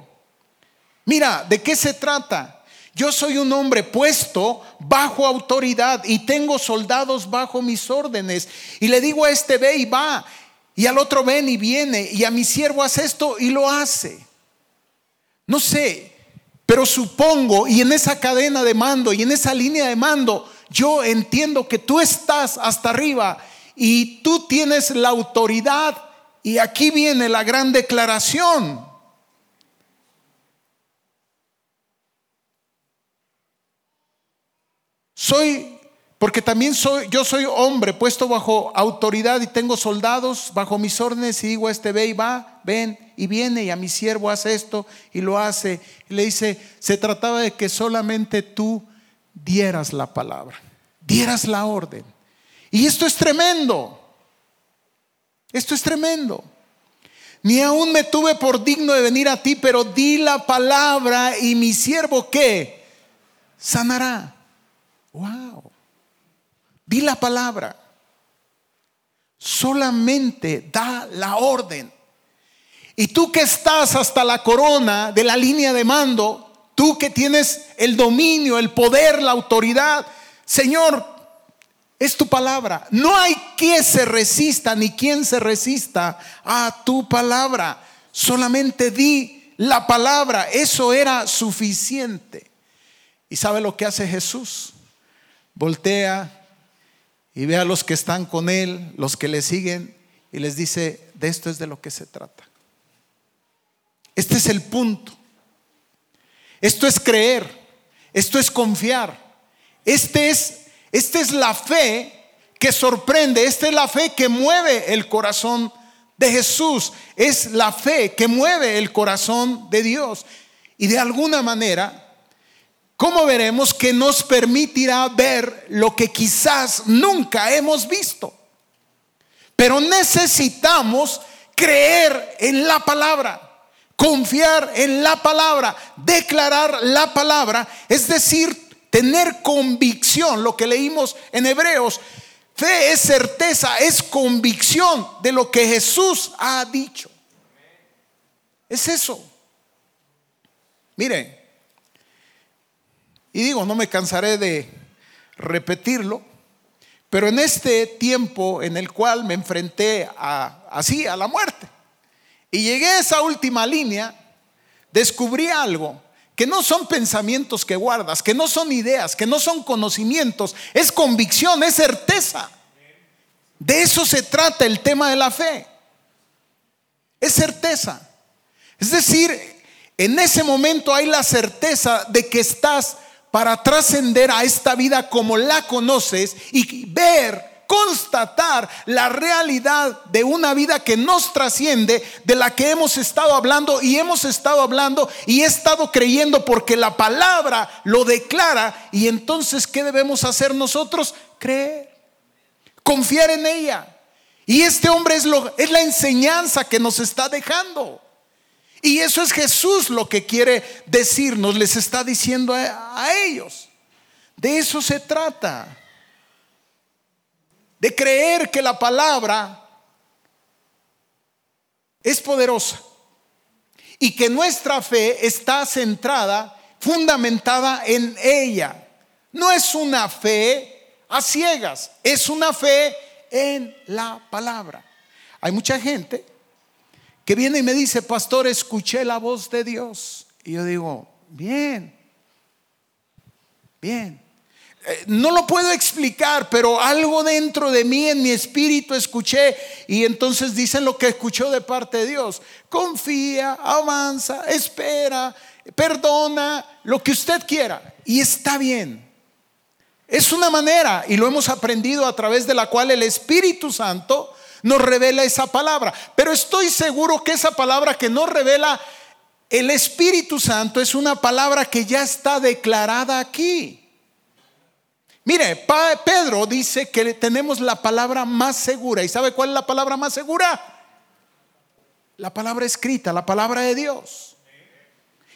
Mira, 1.04 1.44
¿de 1.48 1.62
qué 1.62 1.76
se 1.76 1.94
trata? 1.94 2.62
Yo 2.94 3.12
soy 3.12 3.38
un 3.38 3.52
hombre 3.52 3.84
puesto 3.84 4.62
bajo 4.80 5.26
autoridad 5.26 6.02
y 6.04 6.26
tengo 6.26 6.58
soldados 6.58 7.30
bajo 7.30 7.62
mis 7.62 7.88
órdenes. 7.90 8.48
Y 8.80 8.88
le 8.88 9.00
digo 9.00 9.24
a 9.24 9.30
este 9.30 9.56
ve 9.56 9.76
y 9.76 9.84
va, 9.84 10.24
y 10.74 10.86
al 10.86 10.98
otro 10.98 11.22
ven 11.22 11.48
y 11.48 11.56
viene, 11.56 12.08
y 12.12 12.24
a 12.24 12.30
mi 12.30 12.44
siervo 12.44 12.82
hace 12.82 13.04
esto 13.04 13.36
y 13.38 13.50
lo 13.50 13.70
hace. 13.70 14.18
No 15.46 15.60
sé, 15.60 16.12
pero 16.66 16.84
supongo, 16.84 17.68
y 17.68 17.80
en 17.80 17.92
esa 17.92 18.18
cadena 18.18 18.62
de 18.62 18.74
mando 18.74 19.12
y 19.12 19.22
en 19.22 19.32
esa 19.32 19.54
línea 19.54 19.86
de 19.86 19.96
mando, 19.96 20.50
yo 20.68 21.02
entiendo 21.02 21.68
que 21.68 21.78
tú 21.78 22.00
estás 22.00 22.58
hasta 22.58 22.90
arriba 22.90 23.38
y 23.74 24.22
tú 24.22 24.46
tienes 24.46 24.90
la 24.90 25.08
autoridad 25.08 26.07
y 26.48 26.56
aquí 26.56 26.90
viene 26.90 27.28
la 27.28 27.44
gran 27.44 27.72
declaración. 27.72 28.82
Soy, 35.14 35.78
porque 36.16 36.40
también 36.40 36.74
soy, 36.74 37.06
yo 37.10 37.22
soy 37.22 37.44
hombre 37.44 37.92
puesto 37.92 38.28
bajo 38.28 38.72
autoridad 38.74 39.42
y 39.42 39.46
tengo 39.46 39.76
soldados 39.76 40.50
bajo 40.54 40.78
mis 40.78 40.98
órdenes 41.02 41.44
y 41.44 41.48
digo 41.48 41.68
a 41.68 41.70
este 41.70 41.92
ve 41.92 42.06
y 42.06 42.12
va, 42.14 42.62
ven 42.64 42.98
y 43.14 43.26
viene 43.26 43.64
y 43.64 43.70
a 43.70 43.76
mi 43.76 43.90
siervo 43.90 44.30
hace 44.30 44.54
esto 44.54 44.86
y 45.12 45.20
lo 45.20 45.36
hace. 45.36 45.82
Y 46.08 46.14
le 46.14 46.24
dice, 46.24 46.58
se 46.78 46.96
trataba 46.96 47.42
de 47.42 47.50
que 47.50 47.68
solamente 47.68 48.40
tú 48.40 48.82
dieras 49.34 49.92
la 49.92 50.14
palabra, 50.14 50.56
dieras 51.02 51.46
la 51.46 51.66
orden. 51.66 52.06
Y 52.70 52.86
esto 52.86 53.04
es 53.04 53.16
tremendo. 53.16 53.97
Esto 55.52 55.74
es 55.74 55.82
tremendo. 55.82 56.44
Ni 57.42 57.60
aún 57.60 57.92
me 57.92 58.04
tuve 58.04 58.34
por 58.34 58.62
digno 58.64 58.92
de 58.92 59.02
venir 59.02 59.28
a 59.28 59.42
ti, 59.42 59.54
pero 59.54 59.84
di 59.84 60.18
la 60.18 60.44
palabra 60.44 61.38
y 61.38 61.54
mi 61.54 61.72
siervo 61.72 62.28
que 62.30 62.84
sanará. 63.56 64.34
Wow. 65.12 65.70
Di 66.84 67.00
la 67.00 67.14
palabra. 67.14 67.76
Solamente 69.38 70.68
da 70.72 71.08
la 71.12 71.36
orden. 71.36 71.92
Y 72.96 73.08
tú 73.08 73.30
que 73.30 73.40
estás 73.40 73.94
hasta 73.94 74.24
la 74.24 74.42
corona 74.42 75.12
de 75.12 75.22
la 75.22 75.36
línea 75.36 75.72
de 75.72 75.84
mando, 75.84 76.70
tú 76.74 76.98
que 76.98 77.10
tienes 77.10 77.66
el 77.76 77.96
dominio, 77.96 78.58
el 78.58 78.70
poder, 78.70 79.22
la 79.22 79.30
autoridad, 79.30 80.04
Señor, 80.44 81.17
es 81.98 82.16
tu 82.16 82.26
palabra. 82.28 82.86
No 82.90 83.16
hay 83.16 83.34
quien 83.56 83.82
se 83.82 84.04
resista 84.04 84.74
ni 84.74 84.90
quien 84.90 85.24
se 85.24 85.40
resista 85.40 86.18
a 86.44 86.82
tu 86.84 87.08
palabra. 87.08 87.82
Solamente 88.12 88.90
di 88.90 89.52
la 89.56 89.86
palabra. 89.86 90.48
Eso 90.50 90.92
era 90.92 91.26
suficiente. 91.26 92.50
¿Y 93.28 93.36
sabe 93.36 93.60
lo 93.60 93.76
que 93.76 93.84
hace 93.84 94.06
Jesús? 94.06 94.74
Voltea 95.54 96.46
y 97.34 97.46
ve 97.46 97.56
a 97.56 97.64
los 97.64 97.84
que 97.84 97.94
están 97.94 98.26
con 98.26 98.48
él, 98.48 98.92
los 98.96 99.16
que 99.16 99.28
le 99.28 99.42
siguen, 99.42 99.96
y 100.32 100.38
les 100.38 100.56
dice, 100.56 101.10
de 101.14 101.28
esto 101.28 101.50
es 101.50 101.58
de 101.58 101.66
lo 101.66 101.80
que 101.80 101.90
se 101.90 102.06
trata. 102.06 102.44
Este 104.14 104.36
es 104.36 104.46
el 104.46 104.62
punto. 104.62 105.16
Esto 106.60 106.86
es 106.86 106.98
creer. 106.98 107.48
Esto 108.12 108.38
es 108.38 108.50
confiar. 108.50 109.16
Este 109.84 110.30
es, 110.30 110.66
esta 110.92 111.20
es 111.20 111.32
la 111.32 111.54
fe 111.54 112.12
que 112.58 112.72
sorprende. 112.72 113.44
Esta 113.44 113.68
es 113.68 113.74
la 113.74 113.88
fe 113.88 114.10
que 114.10 114.28
mueve 114.28 114.92
el 114.92 115.08
corazón 115.08 115.72
de 116.16 116.30
Jesús. 116.30 116.92
Es 117.16 117.52
la 117.52 117.72
fe 117.72 118.14
que 118.14 118.28
mueve 118.28 118.78
el 118.78 118.92
corazón 118.92 119.68
de 119.70 119.82
Dios. 119.82 120.26
Y 120.76 120.86
de 120.86 120.98
alguna 120.98 121.42
manera, 121.42 122.14
¿cómo 122.96 123.24
veremos 123.26 123.74
que 123.74 123.92
nos 123.92 124.22
permitirá 124.22 125.08
ver 125.08 125.66
lo 125.70 125.94
que 125.94 126.08
quizás 126.08 126.86
nunca 126.86 127.54
hemos 127.54 127.86
visto? 127.86 128.34
Pero 129.56 129.80
necesitamos 129.80 131.20
creer 131.54 132.36
en 132.38 132.66
la 132.66 132.78
palabra 132.80 133.48
confiar 133.98 134.70
en 134.76 135.02
la 135.02 135.20
palabra, 135.20 135.74
declarar 135.96 136.78
la 136.82 137.12
palabra, 137.12 137.66
es 137.88 138.06
decir, 138.06 138.67
tener 138.90 139.42
convicción, 139.42 140.42
lo 140.42 140.56
que 140.56 140.66
leímos 140.66 141.16
en 141.32 141.46
Hebreos. 141.46 142.00
Fe 142.54 142.92
es 142.92 143.00
certeza, 143.00 143.78
es 143.78 144.02
convicción 144.02 145.06
de 145.22 145.32
lo 145.32 145.50
que 145.50 145.66
Jesús 145.66 146.32
ha 146.38 146.64
dicho. 146.64 147.10
Es 148.68 148.88
eso. 148.88 149.24
Miren, 150.96 151.38
y 153.32 153.42
digo, 153.42 153.64
no 153.64 153.74
me 153.74 153.88
cansaré 153.88 154.36
de 154.36 154.68
repetirlo, 155.36 156.22
pero 157.08 157.28
en 157.28 157.38
este 157.38 157.86
tiempo 157.86 158.62
en 158.62 158.76
el 158.76 158.90
cual 158.90 159.24
me 159.24 159.34
enfrenté 159.34 160.08
a, 160.16 160.64
así 160.70 161.06
a 161.06 161.16
la 161.16 161.28
muerte, 161.28 161.68
y 162.50 162.62
llegué 162.62 162.86
a 162.86 162.98
esa 162.98 163.22
última 163.22 163.66
línea, 163.66 164.12
descubrí 164.90 165.48
algo, 165.48 166.02
que 166.38 166.46
no 166.46 166.62
son 166.62 166.86
pensamientos 166.86 167.64
que 167.64 167.74
guardas, 167.74 168.22
que 168.22 168.32
no 168.32 168.46
son 168.46 168.70
ideas, 168.70 169.16
que 169.16 169.26
no 169.26 169.40
son 169.40 169.64
conocimientos, 169.64 170.54
es 170.72 170.92
convicción, 170.92 171.64
es 171.64 171.74
certeza. 171.74 172.48
De 173.58 173.82
eso 173.82 174.06
se 174.06 174.22
trata 174.22 174.64
el 174.64 174.78
tema 174.78 175.10
de 175.10 175.16
la 175.16 175.32
fe. 175.32 175.66
Es 177.18 177.32
certeza. 177.32 178.08
Es 178.78 178.92
decir, 178.92 179.36
en 179.96 180.16
ese 180.16 180.44
momento 180.44 180.94
hay 180.94 181.06
la 181.06 181.24
certeza 181.24 182.04
de 182.08 182.28
que 182.28 182.38
estás 182.38 182.98
para 183.32 183.60
trascender 183.64 184.30
a 184.30 184.44
esta 184.44 184.76
vida 184.76 185.08
como 185.08 185.36
la 185.36 185.66
conoces 185.66 186.36
y 186.52 186.84
ver 186.86 187.57
constatar 187.68 188.66
la 188.86 189.10
realidad 189.10 190.02
de 190.06 190.24
una 190.24 190.54
vida 190.54 190.80
que 190.80 190.96
nos 190.96 191.34
trasciende, 191.34 192.02
de 192.24 192.34
la 192.34 192.56
que 192.56 192.70
hemos 192.70 192.96
estado 192.96 193.34
hablando 193.34 193.82
y 193.82 193.98
hemos 193.98 194.24
estado 194.24 194.62
hablando 194.62 195.08
y 195.26 195.42
he 195.42 195.44
estado 195.44 195.92
creyendo 195.92 196.46
porque 196.46 196.76
la 196.76 196.96
palabra 196.96 197.68
lo 197.84 198.04
declara. 198.04 198.88
Y 198.90 199.06
entonces, 199.06 199.66
¿qué 199.66 199.84
debemos 199.84 200.24
hacer 200.24 200.54
nosotros? 200.54 201.14
Creer, 201.38 201.94
confiar 202.82 203.30
en 203.30 203.46
ella. 203.46 203.86
Y 204.46 204.62
este 204.62 204.88
hombre 204.88 205.16
es, 205.16 205.26
lo, 205.26 205.54
es 205.58 205.70
la 205.70 205.82
enseñanza 205.82 206.64
que 206.64 206.80
nos 206.80 206.98
está 207.00 207.28
dejando. 207.28 208.00
Y 208.80 209.00
eso 209.00 209.20
es 209.20 209.30
Jesús 209.30 209.90
lo 209.90 210.08
que 210.08 210.24
quiere 210.24 210.64
decirnos, 210.86 211.54
les 211.54 211.76
está 211.76 212.02
diciendo 212.02 212.54
a, 212.54 213.04
a 213.04 213.14
ellos. 213.24 213.68
De 214.36 214.56
eso 214.56 214.80
se 214.80 215.00
trata 215.00 215.76
de 217.78 217.94
creer 217.94 218.50
que 218.50 218.62
la 218.62 218.78
palabra 218.78 219.64
es 222.02 222.20
poderosa 222.20 222.80
y 223.98 224.14
que 224.14 224.28
nuestra 224.28 224.80
fe 224.82 225.26
está 225.26 225.66
centrada, 225.66 226.56
fundamentada 226.80 227.82
en 227.84 228.16
ella. 228.22 228.86
No 229.32 229.50
es 229.50 229.74
una 229.74 230.08
fe 230.08 230.96
a 231.08 231.20
ciegas, 231.20 231.90
es 232.02 232.28
una 232.28 232.52
fe 232.52 232.94
en 233.30 233.76
la 233.86 234.26
palabra. 234.30 234.84
Hay 235.40 235.52
mucha 235.52 235.78
gente 235.78 236.24
que 237.24 237.34
viene 237.34 237.58
y 237.58 237.62
me 237.62 237.74
dice, 237.74 238.02
pastor, 238.02 238.46
escuché 238.46 239.04
la 239.04 239.18
voz 239.18 239.50
de 239.50 239.64
Dios. 239.64 240.26
Y 240.44 240.52
yo 240.52 240.64
digo, 240.64 241.08
bien, 241.28 241.94
bien. 243.80 244.27
Eh, 244.88 245.04
no 245.06 245.30
lo 245.32 245.46
puedo 245.46 245.70
explicar, 245.70 246.48
pero 246.48 246.80
algo 246.80 247.22
dentro 247.22 247.70
de 247.70 247.84
mí, 247.84 248.08
en 248.08 248.22
mi 248.22 248.30
espíritu, 248.30 248.94
escuché. 248.94 249.54
Y 249.86 250.06
entonces 250.06 250.54
dicen 250.54 250.86
lo 250.86 250.96
que 250.96 251.08
escuchó 251.08 251.50
de 251.50 251.60
parte 251.60 251.98
de 251.98 252.06
Dios. 252.06 252.40
Confía, 252.70 253.58
avanza, 253.62 254.44
espera, 254.48 255.36
perdona, 255.74 256.64
lo 256.84 257.02
que 257.02 257.10
usted 257.10 257.42
quiera. 257.46 257.94
Y 258.06 258.20
está 258.20 258.56
bien. 258.56 259.06
Es 260.06 260.32
una 260.32 260.48
manera, 260.48 261.04
y 261.06 261.18
lo 261.18 261.26
hemos 261.26 261.50
aprendido 261.50 262.06
a 262.06 262.16
través 262.16 262.46
de 262.46 262.54
la 262.54 262.70
cual 262.70 262.90
el 262.90 263.02
Espíritu 263.02 263.70
Santo 263.70 264.34
nos 264.62 264.80
revela 264.80 265.22
esa 265.22 265.46
palabra. 265.48 265.92
Pero 266.16 266.32
estoy 266.32 266.70
seguro 266.70 267.22
que 267.22 267.32
esa 267.32 267.50
palabra 267.50 267.92
que 267.92 268.08
nos 268.08 268.26
revela 268.26 268.80
el 269.50 269.68
Espíritu 269.68 270.40
Santo 270.40 270.80
es 270.80 270.94
una 270.94 271.16
palabra 271.16 271.66
que 271.66 271.84
ya 271.84 272.02
está 272.02 272.40
declarada 272.40 273.18
aquí. 273.18 273.87
Mire, 275.28 275.66
Pedro 276.06 276.46
dice 276.46 276.88
que 276.88 277.12
tenemos 277.12 277.60
la 277.60 277.82
palabra 277.82 278.24
más 278.24 278.56
segura. 278.56 279.04
¿Y 279.04 279.10
sabe 279.10 279.32
cuál 279.32 279.50
es 279.50 279.54
la 279.54 279.66
palabra 279.66 279.98
más 279.98 280.14
segura? 280.14 280.58
La 282.16 282.32
palabra 282.32 282.64
escrita, 282.64 283.12
la 283.12 283.26
palabra 283.26 283.60
de 283.60 283.74
Dios. 283.74 284.38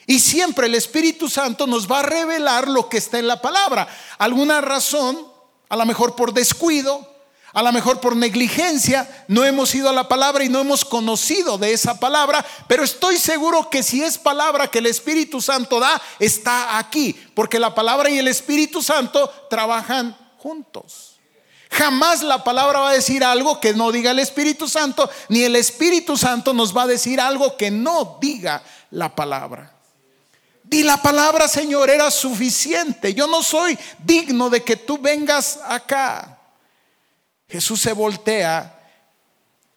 Y 0.07 0.19
siempre 0.19 0.67
el 0.67 0.77
Espíritu 0.77 1.29
Santo 1.29 1.67
nos 1.67 1.93
va 1.93 1.99
a 1.99 2.05
revelar 2.05 2.69
lo 2.69 2.89
que 2.89 2.97
está 2.97 3.19
en 3.19 3.27
la 3.27 3.43
palabra. 3.43 3.87
Alguna 4.17 4.63
razón, 4.63 5.27
a 5.69 5.77
lo 5.77 5.85
mejor 5.85 6.17
por 6.17 6.33
descuido, 6.33 7.12
a 7.53 7.63
lo 7.63 7.73
mejor 7.73 8.01
por 8.01 8.17
negligencia 8.17 9.25
no 9.29 9.45
hemos 9.45 9.75
ido 9.75 9.89
a 9.89 9.93
la 9.93 10.09
palabra 10.09 10.45
y 10.45 10.49
no 10.49 10.61
hemos 10.61 10.85
conocido 10.85 11.59
de 11.59 11.73
esa 11.73 12.01
palabra, 12.01 12.45
pero 12.67 12.83
estoy 12.83 13.19
seguro 13.19 13.69
que 13.69 13.83
si 13.83 14.03
es 14.03 14.17
palabra 14.17 14.69
que 14.69 14.79
el 14.79 14.87
Espíritu 14.87 15.41
Santo 15.41 15.79
da, 15.79 16.01
está 16.19 16.79
aquí, 16.79 17.15
porque 17.35 17.59
la 17.59 17.75
palabra 17.75 18.09
y 18.09 18.19
el 18.19 18.29
Espíritu 18.29 18.83
Santo 18.83 19.31
trabajan 19.51 20.17
juntos. 20.39 21.17
Jamás 21.71 22.23
la 22.23 22.45
palabra 22.45 22.81
va 22.81 22.91
a 22.91 22.95
decir 22.95 23.25
algo 23.25 23.59
que 23.59 23.73
no 23.73 23.93
diga 23.93 24.11
el 24.11 24.19
Espíritu 24.19 24.69
Santo, 24.69 25.09
ni 25.29 25.43
el 25.43 25.57
Espíritu 25.57 26.17
Santo 26.17 26.53
nos 26.53 26.77
va 26.77 26.83
a 26.83 26.87
decir 26.87 27.21
algo 27.21 27.57
que 27.57 27.71
no 27.71 28.19
diga 28.21 28.63
la 28.91 29.15
palabra. 29.15 29.73
Di 30.63 30.83
la 30.83 31.03
palabra, 31.03 31.49
Señor, 31.49 31.91
era 31.91 32.11
suficiente. 32.11 33.15
Yo 33.15 33.27
no 33.27 33.43
soy 33.43 33.79
digno 34.05 34.49
de 34.49 34.63
que 34.63 34.77
tú 34.77 34.99
vengas 34.99 35.61
acá. 35.67 36.42
Jesús 37.53 37.83
se 37.83 37.93
voltea, 37.93 38.81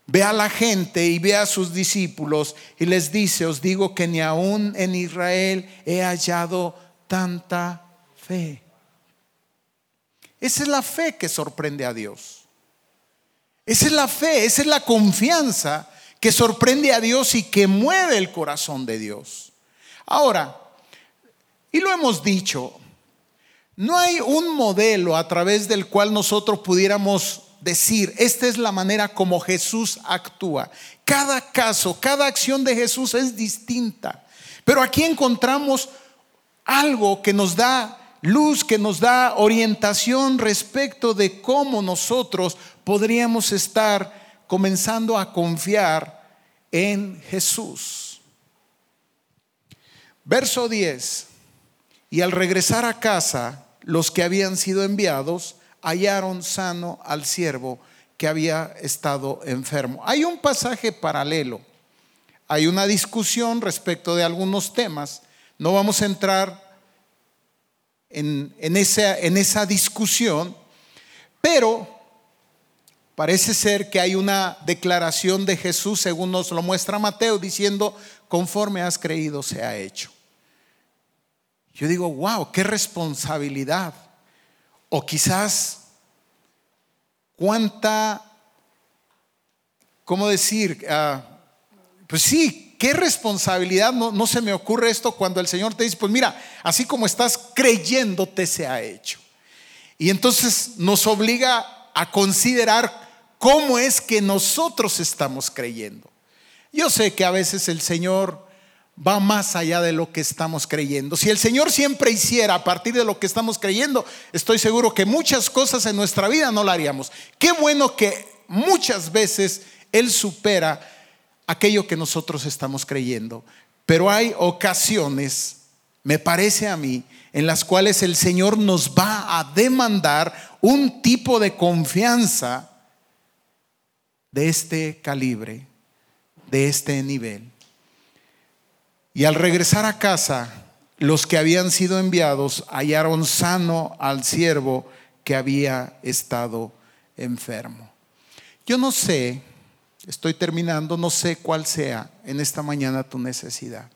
ve 0.07 0.23
a 0.23 0.31
la 0.31 0.49
gente 0.49 1.05
y 1.05 1.19
ve 1.19 1.35
a 1.35 1.45
sus 1.45 1.73
discípulos 1.73 2.55
y 2.79 2.85
les 2.85 3.11
dice, 3.11 3.45
os 3.45 3.61
digo 3.61 3.93
que 3.93 4.07
ni 4.07 4.21
aún 4.21 4.73
en 4.77 4.95
Israel 4.95 5.69
he 5.85 6.01
hallado 6.01 6.73
tanta 7.07 7.85
fe. 8.15 8.63
Esa 10.39 10.63
es 10.63 10.69
la 10.69 10.81
fe 10.81 11.17
que 11.17 11.27
sorprende 11.27 11.85
a 11.85 11.93
Dios. 11.93 12.43
Esa 13.65 13.87
es 13.87 13.91
la 13.91 14.07
fe, 14.07 14.45
esa 14.45 14.61
es 14.61 14.67
la 14.69 14.79
confianza 14.79 15.89
que 16.21 16.31
sorprende 16.31 16.93
a 16.93 17.01
Dios 17.01 17.35
y 17.35 17.43
que 17.43 17.67
mueve 17.67 18.17
el 18.17 18.31
corazón 18.31 18.85
de 18.85 18.99
Dios. 18.99 19.51
Ahora, 20.05 20.57
y 21.73 21.81
lo 21.81 21.91
hemos 21.91 22.23
dicho, 22.23 22.79
no 23.75 23.97
hay 23.97 24.21
un 24.21 24.55
modelo 24.55 25.17
a 25.17 25.27
través 25.27 25.67
del 25.67 25.87
cual 25.87 26.13
nosotros 26.13 26.59
pudiéramos 26.59 27.44
decir, 27.65 28.13
esta 28.19 28.45
es 28.45 28.59
la 28.59 28.71
manera 28.71 29.07
como 29.07 29.39
Jesús 29.39 29.99
actúa. 30.05 30.69
Cada 31.03 31.51
caso, 31.51 31.99
cada 31.99 32.27
acción 32.27 32.63
de 32.63 32.75
Jesús 32.75 33.15
es 33.15 33.35
distinta. 33.35 34.23
Pero 34.63 34.83
aquí 34.83 35.03
encontramos 35.03 35.89
algo 36.63 37.23
que 37.23 37.33
nos 37.33 37.55
da 37.55 38.17
luz, 38.21 38.63
que 38.63 38.77
nos 38.77 38.99
da 38.99 39.33
orientación 39.37 40.37
respecto 40.37 41.15
de 41.15 41.41
cómo 41.41 41.81
nosotros 41.81 42.55
podríamos 42.83 43.51
estar 43.51 44.43
comenzando 44.45 45.17
a 45.17 45.33
confiar 45.33 46.23
en 46.71 47.19
Jesús. 47.29 48.21
Verso 50.23 50.69
10. 50.69 51.27
Y 52.11 52.21
al 52.21 52.31
regresar 52.31 52.85
a 52.85 52.99
casa, 52.99 53.65
los 53.81 54.11
que 54.11 54.21
habían 54.21 54.55
sido 54.55 54.83
enviados 54.83 55.55
hallaron 55.85 56.41
sano 56.41 56.99
al 57.05 57.25
siervo 57.25 57.79
que 58.17 58.27
había 58.27 58.73
estado 58.81 59.39
enfermo. 59.45 60.01
Hay 60.05 60.23
un 60.23 60.39
pasaje 60.39 60.91
paralelo, 60.91 61.61
hay 62.47 62.67
una 62.67 62.87
discusión 62.87 63.61
respecto 63.61 64.15
de 64.15 64.23
algunos 64.23 64.73
temas, 64.73 65.21
no 65.59 65.73
vamos 65.73 66.01
a 66.01 66.05
entrar 66.05 66.65
en, 68.09 68.53
esa, 68.59 69.17
en 69.19 69.37
esa 69.37 69.65
discusión, 69.65 70.55
pero 71.39 71.87
parece 73.13 73.53
ser 73.53 73.89
que 73.89 73.99
hay 73.99 74.15
una 74.15 74.57
declaración 74.65 75.45
de 75.45 75.55
Jesús, 75.55 76.01
según 76.01 76.31
nos 76.31 76.49
lo 76.51 76.63
muestra 76.63 76.97
Mateo, 76.97 77.37
diciendo, 77.37 77.95
conforme 78.27 78.81
has 78.81 78.97
creído, 78.97 79.43
se 79.43 79.63
ha 79.63 79.77
hecho. 79.77 80.11
Yo 81.73 81.87
digo, 81.87 82.09
wow, 82.11 82.51
qué 82.51 82.63
responsabilidad. 82.63 83.93
O 84.89 85.05
quizás 85.05 85.79
cuánta, 87.35 88.23
¿cómo 90.03 90.27
decir? 90.27 90.85
Ah, 90.89 91.23
pues 92.07 92.21
sí, 92.21 92.75
qué 92.79 92.93
responsabilidad. 92.93 93.91
No, 93.91 94.11
no 94.11 94.27
se 94.27 94.41
me 94.41 94.53
ocurre 94.53 94.89
esto 94.89 95.11
cuando 95.11 95.39
el 95.39 95.47
Señor 95.47 95.73
te 95.73 95.83
dice, 95.83 95.97
pues 95.97 96.11
mira, 96.11 96.39
así 96.63 96.85
como 96.85 97.05
estás 97.05 97.37
creyéndote 97.53 98.45
se 98.47 98.67
ha 98.67 98.81
hecho. 98.81 99.19
Y 99.97 100.09
entonces 100.09 100.77
nos 100.77 101.07
obliga 101.07 101.65
a 101.93 102.11
considerar 102.11 103.05
cómo 103.37 103.79
es 103.79 104.01
que 104.01 104.21
nosotros 104.21 104.99
estamos 104.99 105.49
creyendo. 105.49 106.09
Yo 106.71 106.89
sé 106.89 107.13
que 107.13 107.23
a 107.23 107.31
veces 107.31 107.69
el 107.69 107.79
Señor 107.79 108.44
va 108.95 109.19
más 109.19 109.55
allá 109.55 109.81
de 109.81 109.91
lo 109.91 110.11
que 110.11 110.21
estamos 110.21 110.67
creyendo. 110.67 111.17
Si 111.17 111.29
el 111.29 111.37
Señor 111.37 111.71
siempre 111.71 112.11
hiciera 112.11 112.55
a 112.55 112.63
partir 112.63 112.93
de 112.93 113.03
lo 113.03 113.19
que 113.19 113.25
estamos 113.25 113.59
creyendo, 113.59 114.05
estoy 114.31 114.57
seguro 114.57 114.93
que 114.93 115.05
muchas 115.05 115.49
cosas 115.49 115.85
en 115.85 115.95
nuestra 115.95 116.27
vida 116.27 116.51
no 116.51 116.63
la 116.63 116.73
haríamos. 116.73 117.11
Qué 117.37 117.51
bueno 117.51 117.95
que 117.95 118.27
muchas 118.47 119.11
veces 119.11 119.63
Él 119.91 120.09
supera 120.09 120.79
aquello 121.47 121.87
que 121.87 121.97
nosotros 121.97 122.45
estamos 122.45 122.85
creyendo. 122.85 123.43
Pero 123.85 124.09
hay 124.09 124.33
ocasiones, 124.37 125.57
me 126.03 126.17
parece 126.17 126.67
a 126.67 126.77
mí, 126.77 127.03
en 127.33 127.45
las 127.45 127.65
cuales 127.65 128.01
el 128.01 128.15
Señor 128.15 128.57
nos 128.57 128.91
va 128.91 129.39
a 129.39 129.43
demandar 129.53 130.57
un 130.61 131.01
tipo 131.01 131.39
de 131.39 131.55
confianza 131.55 132.71
de 134.31 134.47
este 134.49 135.01
calibre, 135.01 135.67
de 136.49 136.67
este 136.67 137.03
nivel. 137.03 137.51
Y 139.15 139.23
al 139.23 139.35
regresar 139.35 139.85
a 139.85 139.97
casa, 139.97 140.65
los 140.97 141.25
que 141.25 141.37
habían 141.37 141.71
sido 141.71 141.99
enviados 141.99 142.65
hallaron 142.67 143.23
sano 143.23 143.95
al 143.97 144.25
siervo 144.25 144.85
que 145.23 145.37
había 145.37 145.97
estado 146.03 146.73
enfermo. 147.15 147.89
Yo 148.65 148.77
no 148.77 148.91
sé, 148.91 149.41
estoy 150.05 150.33
terminando, 150.33 150.97
no 150.97 151.09
sé 151.09 151.37
cuál 151.37 151.65
sea 151.65 152.11
en 152.25 152.41
esta 152.41 152.61
mañana 152.61 153.03
tu 153.03 153.17
necesidad. 153.17 153.89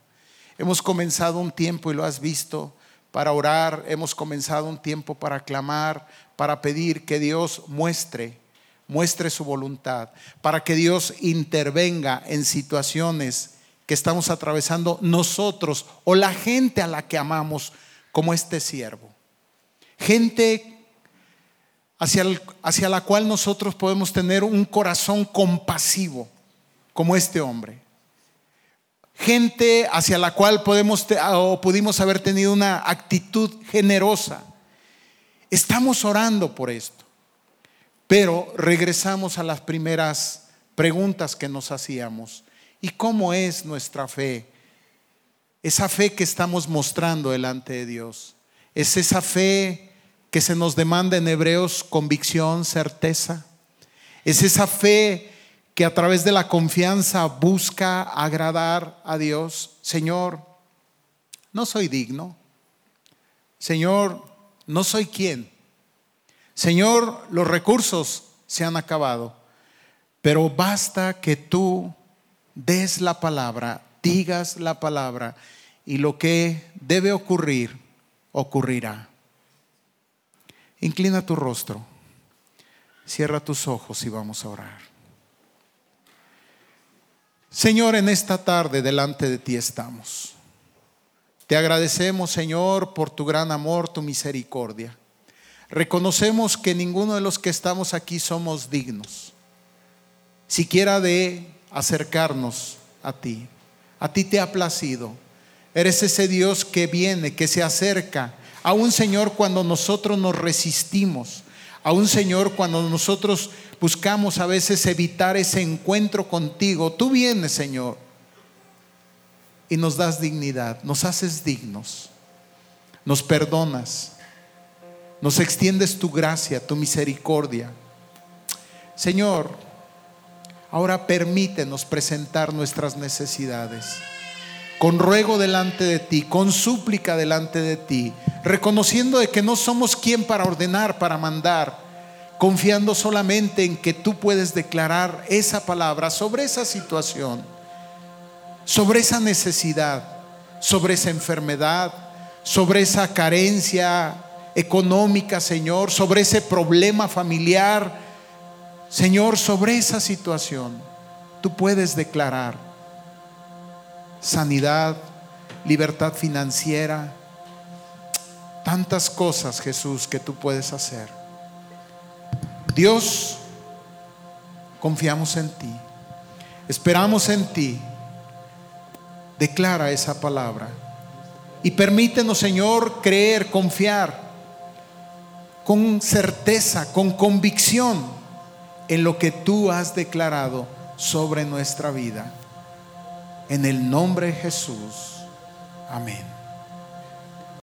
Hemos 0.57 0.81
comenzado 0.81 1.39
un 1.39 1.51
tiempo 1.51 1.91
y 1.91 1.95
lo 1.95 2.05
has 2.05 2.21
visto 2.21 2.73
para 3.11 3.33
orar, 3.33 3.83
hemos 3.89 4.15
comenzado 4.15 4.67
un 4.67 4.81
tiempo 4.81 5.15
para 5.15 5.41
clamar, 5.41 6.07
para 6.37 6.61
pedir 6.61 7.03
que 7.03 7.19
Dios 7.19 7.63
muestre, 7.67 8.39
muestre 8.87 9.29
su 9.29 9.43
voluntad, 9.43 10.11
para 10.41 10.63
que 10.63 10.75
Dios 10.75 11.13
intervenga 11.19 12.23
en 12.25 12.45
situaciones 12.45 13.58
que 13.89 13.95
estamos 13.95 14.29
atravesando 14.29 14.99
nosotros 15.01 15.87
o 16.03 16.13
la 16.13 16.31
gente 16.31 16.83
a 16.83 16.85
la 16.85 17.07
que 17.07 17.17
amamos 17.17 17.73
como 18.11 18.35
este 18.35 18.59
siervo. 18.59 19.09
Gente 19.97 20.85
hacia, 21.97 22.23
hacia 22.61 22.87
la 22.87 23.01
cual 23.01 23.27
nosotros 23.27 23.73
podemos 23.73 24.13
tener 24.13 24.43
un 24.43 24.63
corazón 24.63 25.25
compasivo 25.25 26.29
como 26.93 27.15
este 27.15 27.41
hombre. 27.41 27.81
Gente 29.15 29.89
hacia 29.91 30.19
la 30.19 30.35
cual 30.35 30.61
podemos 30.61 31.07
o 31.33 31.59
pudimos 31.59 31.99
haber 31.99 32.19
tenido 32.19 32.53
una 32.53 32.87
actitud 32.87 33.49
generosa. 33.71 34.43
Estamos 35.49 36.05
orando 36.05 36.53
por 36.53 36.69
esto. 36.69 37.05
Pero 38.05 38.53
regresamos 38.55 39.39
a 39.39 39.43
las 39.43 39.61
primeras 39.61 40.49
preguntas 40.75 41.35
que 41.35 41.49
nos 41.49 41.71
hacíamos. 41.71 42.43
¿Y 42.81 42.89
cómo 42.89 43.33
es 43.33 43.65
nuestra 43.65 44.07
fe? 44.07 44.47
Esa 45.61 45.89
fe 45.89 46.13
que 46.13 46.23
estamos 46.23 46.67
mostrando 46.67 47.31
delante 47.31 47.73
de 47.73 47.85
Dios. 47.85 48.35
Es 48.73 48.95
esa 48.95 49.21
fe 49.21 49.91
que 50.31 50.41
se 50.41 50.55
nos 50.55 50.75
demanda 50.75 51.17
en 51.17 51.27
Hebreos 51.27 51.83
convicción, 51.83 52.63
certeza. 52.63 53.45
Es 54.23 54.41
esa 54.43 54.67
fe 54.67 55.31
que 55.73 55.85
a 55.85 55.93
través 55.93 56.23
de 56.23 56.31
la 56.31 56.47
confianza 56.47 57.25
busca 57.25 58.03
agradar 58.03 59.01
a 59.03 59.17
Dios. 59.17 59.77
Señor, 59.81 60.41
no 61.51 61.65
soy 61.65 61.87
digno. 61.87 62.37
Señor, 63.57 64.23
no 64.67 64.83
soy 64.83 65.05
quien. 65.05 65.49
Señor, 66.53 67.25
los 67.31 67.47
recursos 67.47 68.23
se 68.45 68.63
han 68.63 68.77
acabado, 68.77 69.35
pero 70.21 70.49
basta 70.49 71.19
que 71.21 71.35
tú 71.35 71.93
des 72.55 73.01
la 73.01 73.19
palabra, 73.19 73.81
digas 74.01 74.57
la 74.57 74.79
palabra 74.79 75.35
y 75.85 75.97
lo 75.97 76.17
que 76.17 76.69
debe 76.75 77.11
ocurrir, 77.11 77.77
ocurrirá. 78.31 79.09
Inclina 80.81 81.25
tu 81.25 81.35
rostro, 81.35 81.85
cierra 83.05 83.39
tus 83.39 83.67
ojos 83.67 84.03
y 84.03 84.09
vamos 84.09 84.45
a 84.45 84.49
orar. 84.49 84.79
Señor, 87.49 87.95
en 87.95 88.09
esta 88.09 88.43
tarde 88.43 88.81
delante 88.81 89.27
de 89.27 89.39
ti 89.39 89.55
estamos. 89.55 90.35
Te 91.47 91.57
agradecemos, 91.57 92.29
Señor, 92.29 92.93
por 92.93 93.09
tu 93.09 93.25
gran 93.25 93.51
amor, 93.51 93.89
tu 93.89 94.03
misericordia. 94.03 94.95
Reconocemos 95.69 96.57
que 96.57 96.75
ninguno 96.75 97.15
de 97.15 97.21
los 97.21 97.39
que 97.39 97.49
estamos 97.49 97.95
aquí 97.95 98.19
somos 98.19 98.69
dignos, 98.69 99.33
siquiera 100.47 100.99
de 100.99 101.47
acercarnos 101.71 102.77
a 103.03 103.13
ti. 103.13 103.47
A 103.99 104.11
ti 104.11 104.23
te 104.23 104.39
ha 104.39 104.51
placido. 104.51 105.11
Eres 105.73 106.01
ese 106.03 106.27
Dios 106.27 106.65
que 106.65 106.87
viene, 106.87 107.35
que 107.35 107.47
se 107.47 107.63
acerca. 107.63 108.33
A 108.63 108.73
un 108.73 108.91
Señor 108.91 109.33
cuando 109.33 109.63
nosotros 109.63 110.17
nos 110.17 110.35
resistimos. 110.35 111.43
A 111.83 111.91
un 111.91 112.07
Señor 112.07 112.53
cuando 112.53 112.89
nosotros 112.89 113.51
buscamos 113.79 114.37
a 114.39 114.45
veces 114.45 114.85
evitar 114.85 115.37
ese 115.37 115.61
encuentro 115.61 116.27
contigo. 116.27 116.91
Tú 116.91 117.09
vienes, 117.09 117.51
Señor, 117.51 117.97
y 119.69 119.77
nos 119.77 119.95
das 119.95 120.19
dignidad, 120.19 120.81
nos 120.83 121.05
haces 121.05 121.43
dignos, 121.43 122.09
nos 123.05 123.23
perdonas, 123.23 124.13
nos 125.21 125.39
extiendes 125.39 125.97
tu 125.97 126.09
gracia, 126.09 126.65
tu 126.65 126.75
misericordia. 126.75 127.71
Señor, 128.95 129.68
Ahora 130.71 131.07
permítenos 131.07 131.83
presentar 131.83 132.53
nuestras 132.53 132.95
necesidades. 132.95 133.95
Con 134.77 134.99
ruego 134.99 135.39
delante 135.39 135.83
de 135.83 135.97
ti, 135.97 136.21
con 136.21 136.51
súplica 136.51 137.17
delante 137.17 137.59
de 137.59 137.75
ti, 137.75 138.13
reconociendo 138.43 139.17
de 139.17 139.29
que 139.29 139.41
no 139.41 139.55
somos 139.55 139.95
quien 139.95 140.23
para 140.23 140.45
ordenar, 140.45 140.99
para 140.99 141.17
mandar, 141.17 141.79
confiando 142.37 142.93
solamente 142.93 143.65
en 143.65 143.77
que 143.77 143.95
tú 143.95 144.19
puedes 144.19 144.53
declarar 144.53 145.25
esa 145.27 145.65
palabra 145.65 146.11
sobre 146.11 146.43
esa 146.43 146.63
situación, 146.63 147.41
sobre 148.63 148.99
esa 148.99 149.19
necesidad, 149.19 150.03
sobre 150.61 150.93
esa 150.93 151.09
enfermedad, 151.09 151.91
sobre 152.43 152.81
esa 152.81 153.11
carencia 153.11 154.13
económica, 154.53 155.41
Señor, 155.41 155.89
sobre 155.89 156.21
ese 156.21 156.41
problema 156.41 157.07
familiar 157.07 157.98
Señor, 158.89 159.37
sobre 159.37 159.77
esa 159.77 159.99
situación, 159.99 160.81
tú 161.41 161.55
puedes 161.55 161.95
declarar 161.95 162.55
sanidad, 164.19 164.97
libertad 165.63 166.13
financiera, 166.13 167.13
tantas 168.65 169.11
cosas, 169.11 169.61
Jesús, 169.61 170.07
que 170.07 170.19
tú 170.19 170.33
puedes 170.33 170.73
hacer. 170.73 171.07
Dios, 172.73 173.37
confiamos 174.79 175.37
en 175.37 175.49
ti, 175.49 175.75
esperamos 176.67 177.29
en 177.29 177.45
ti. 177.53 177.79
Declara 179.37 179.89
esa 179.91 180.19
palabra 180.19 180.67
y 181.63 181.71
permítenos, 181.71 182.39
Señor, 182.39 183.01
creer, 183.01 183.49
confiar 183.49 184.19
con 185.63 186.01
certeza, 186.01 186.91
con 186.91 187.11
convicción 187.11 188.18
en 188.89 189.03
lo 189.03 189.17
que 189.17 189.31
tú 189.31 189.71
has 189.71 189.95
declarado 189.95 190.67
sobre 190.97 191.45
nuestra 191.45 191.91
vida. 191.91 192.33
En 193.47 193.65
el 193.65 193.89
nombre 193.89 194.27
de 194.27 194.33
Jesús. 194.33 195.23
Amén. 195.89 196.38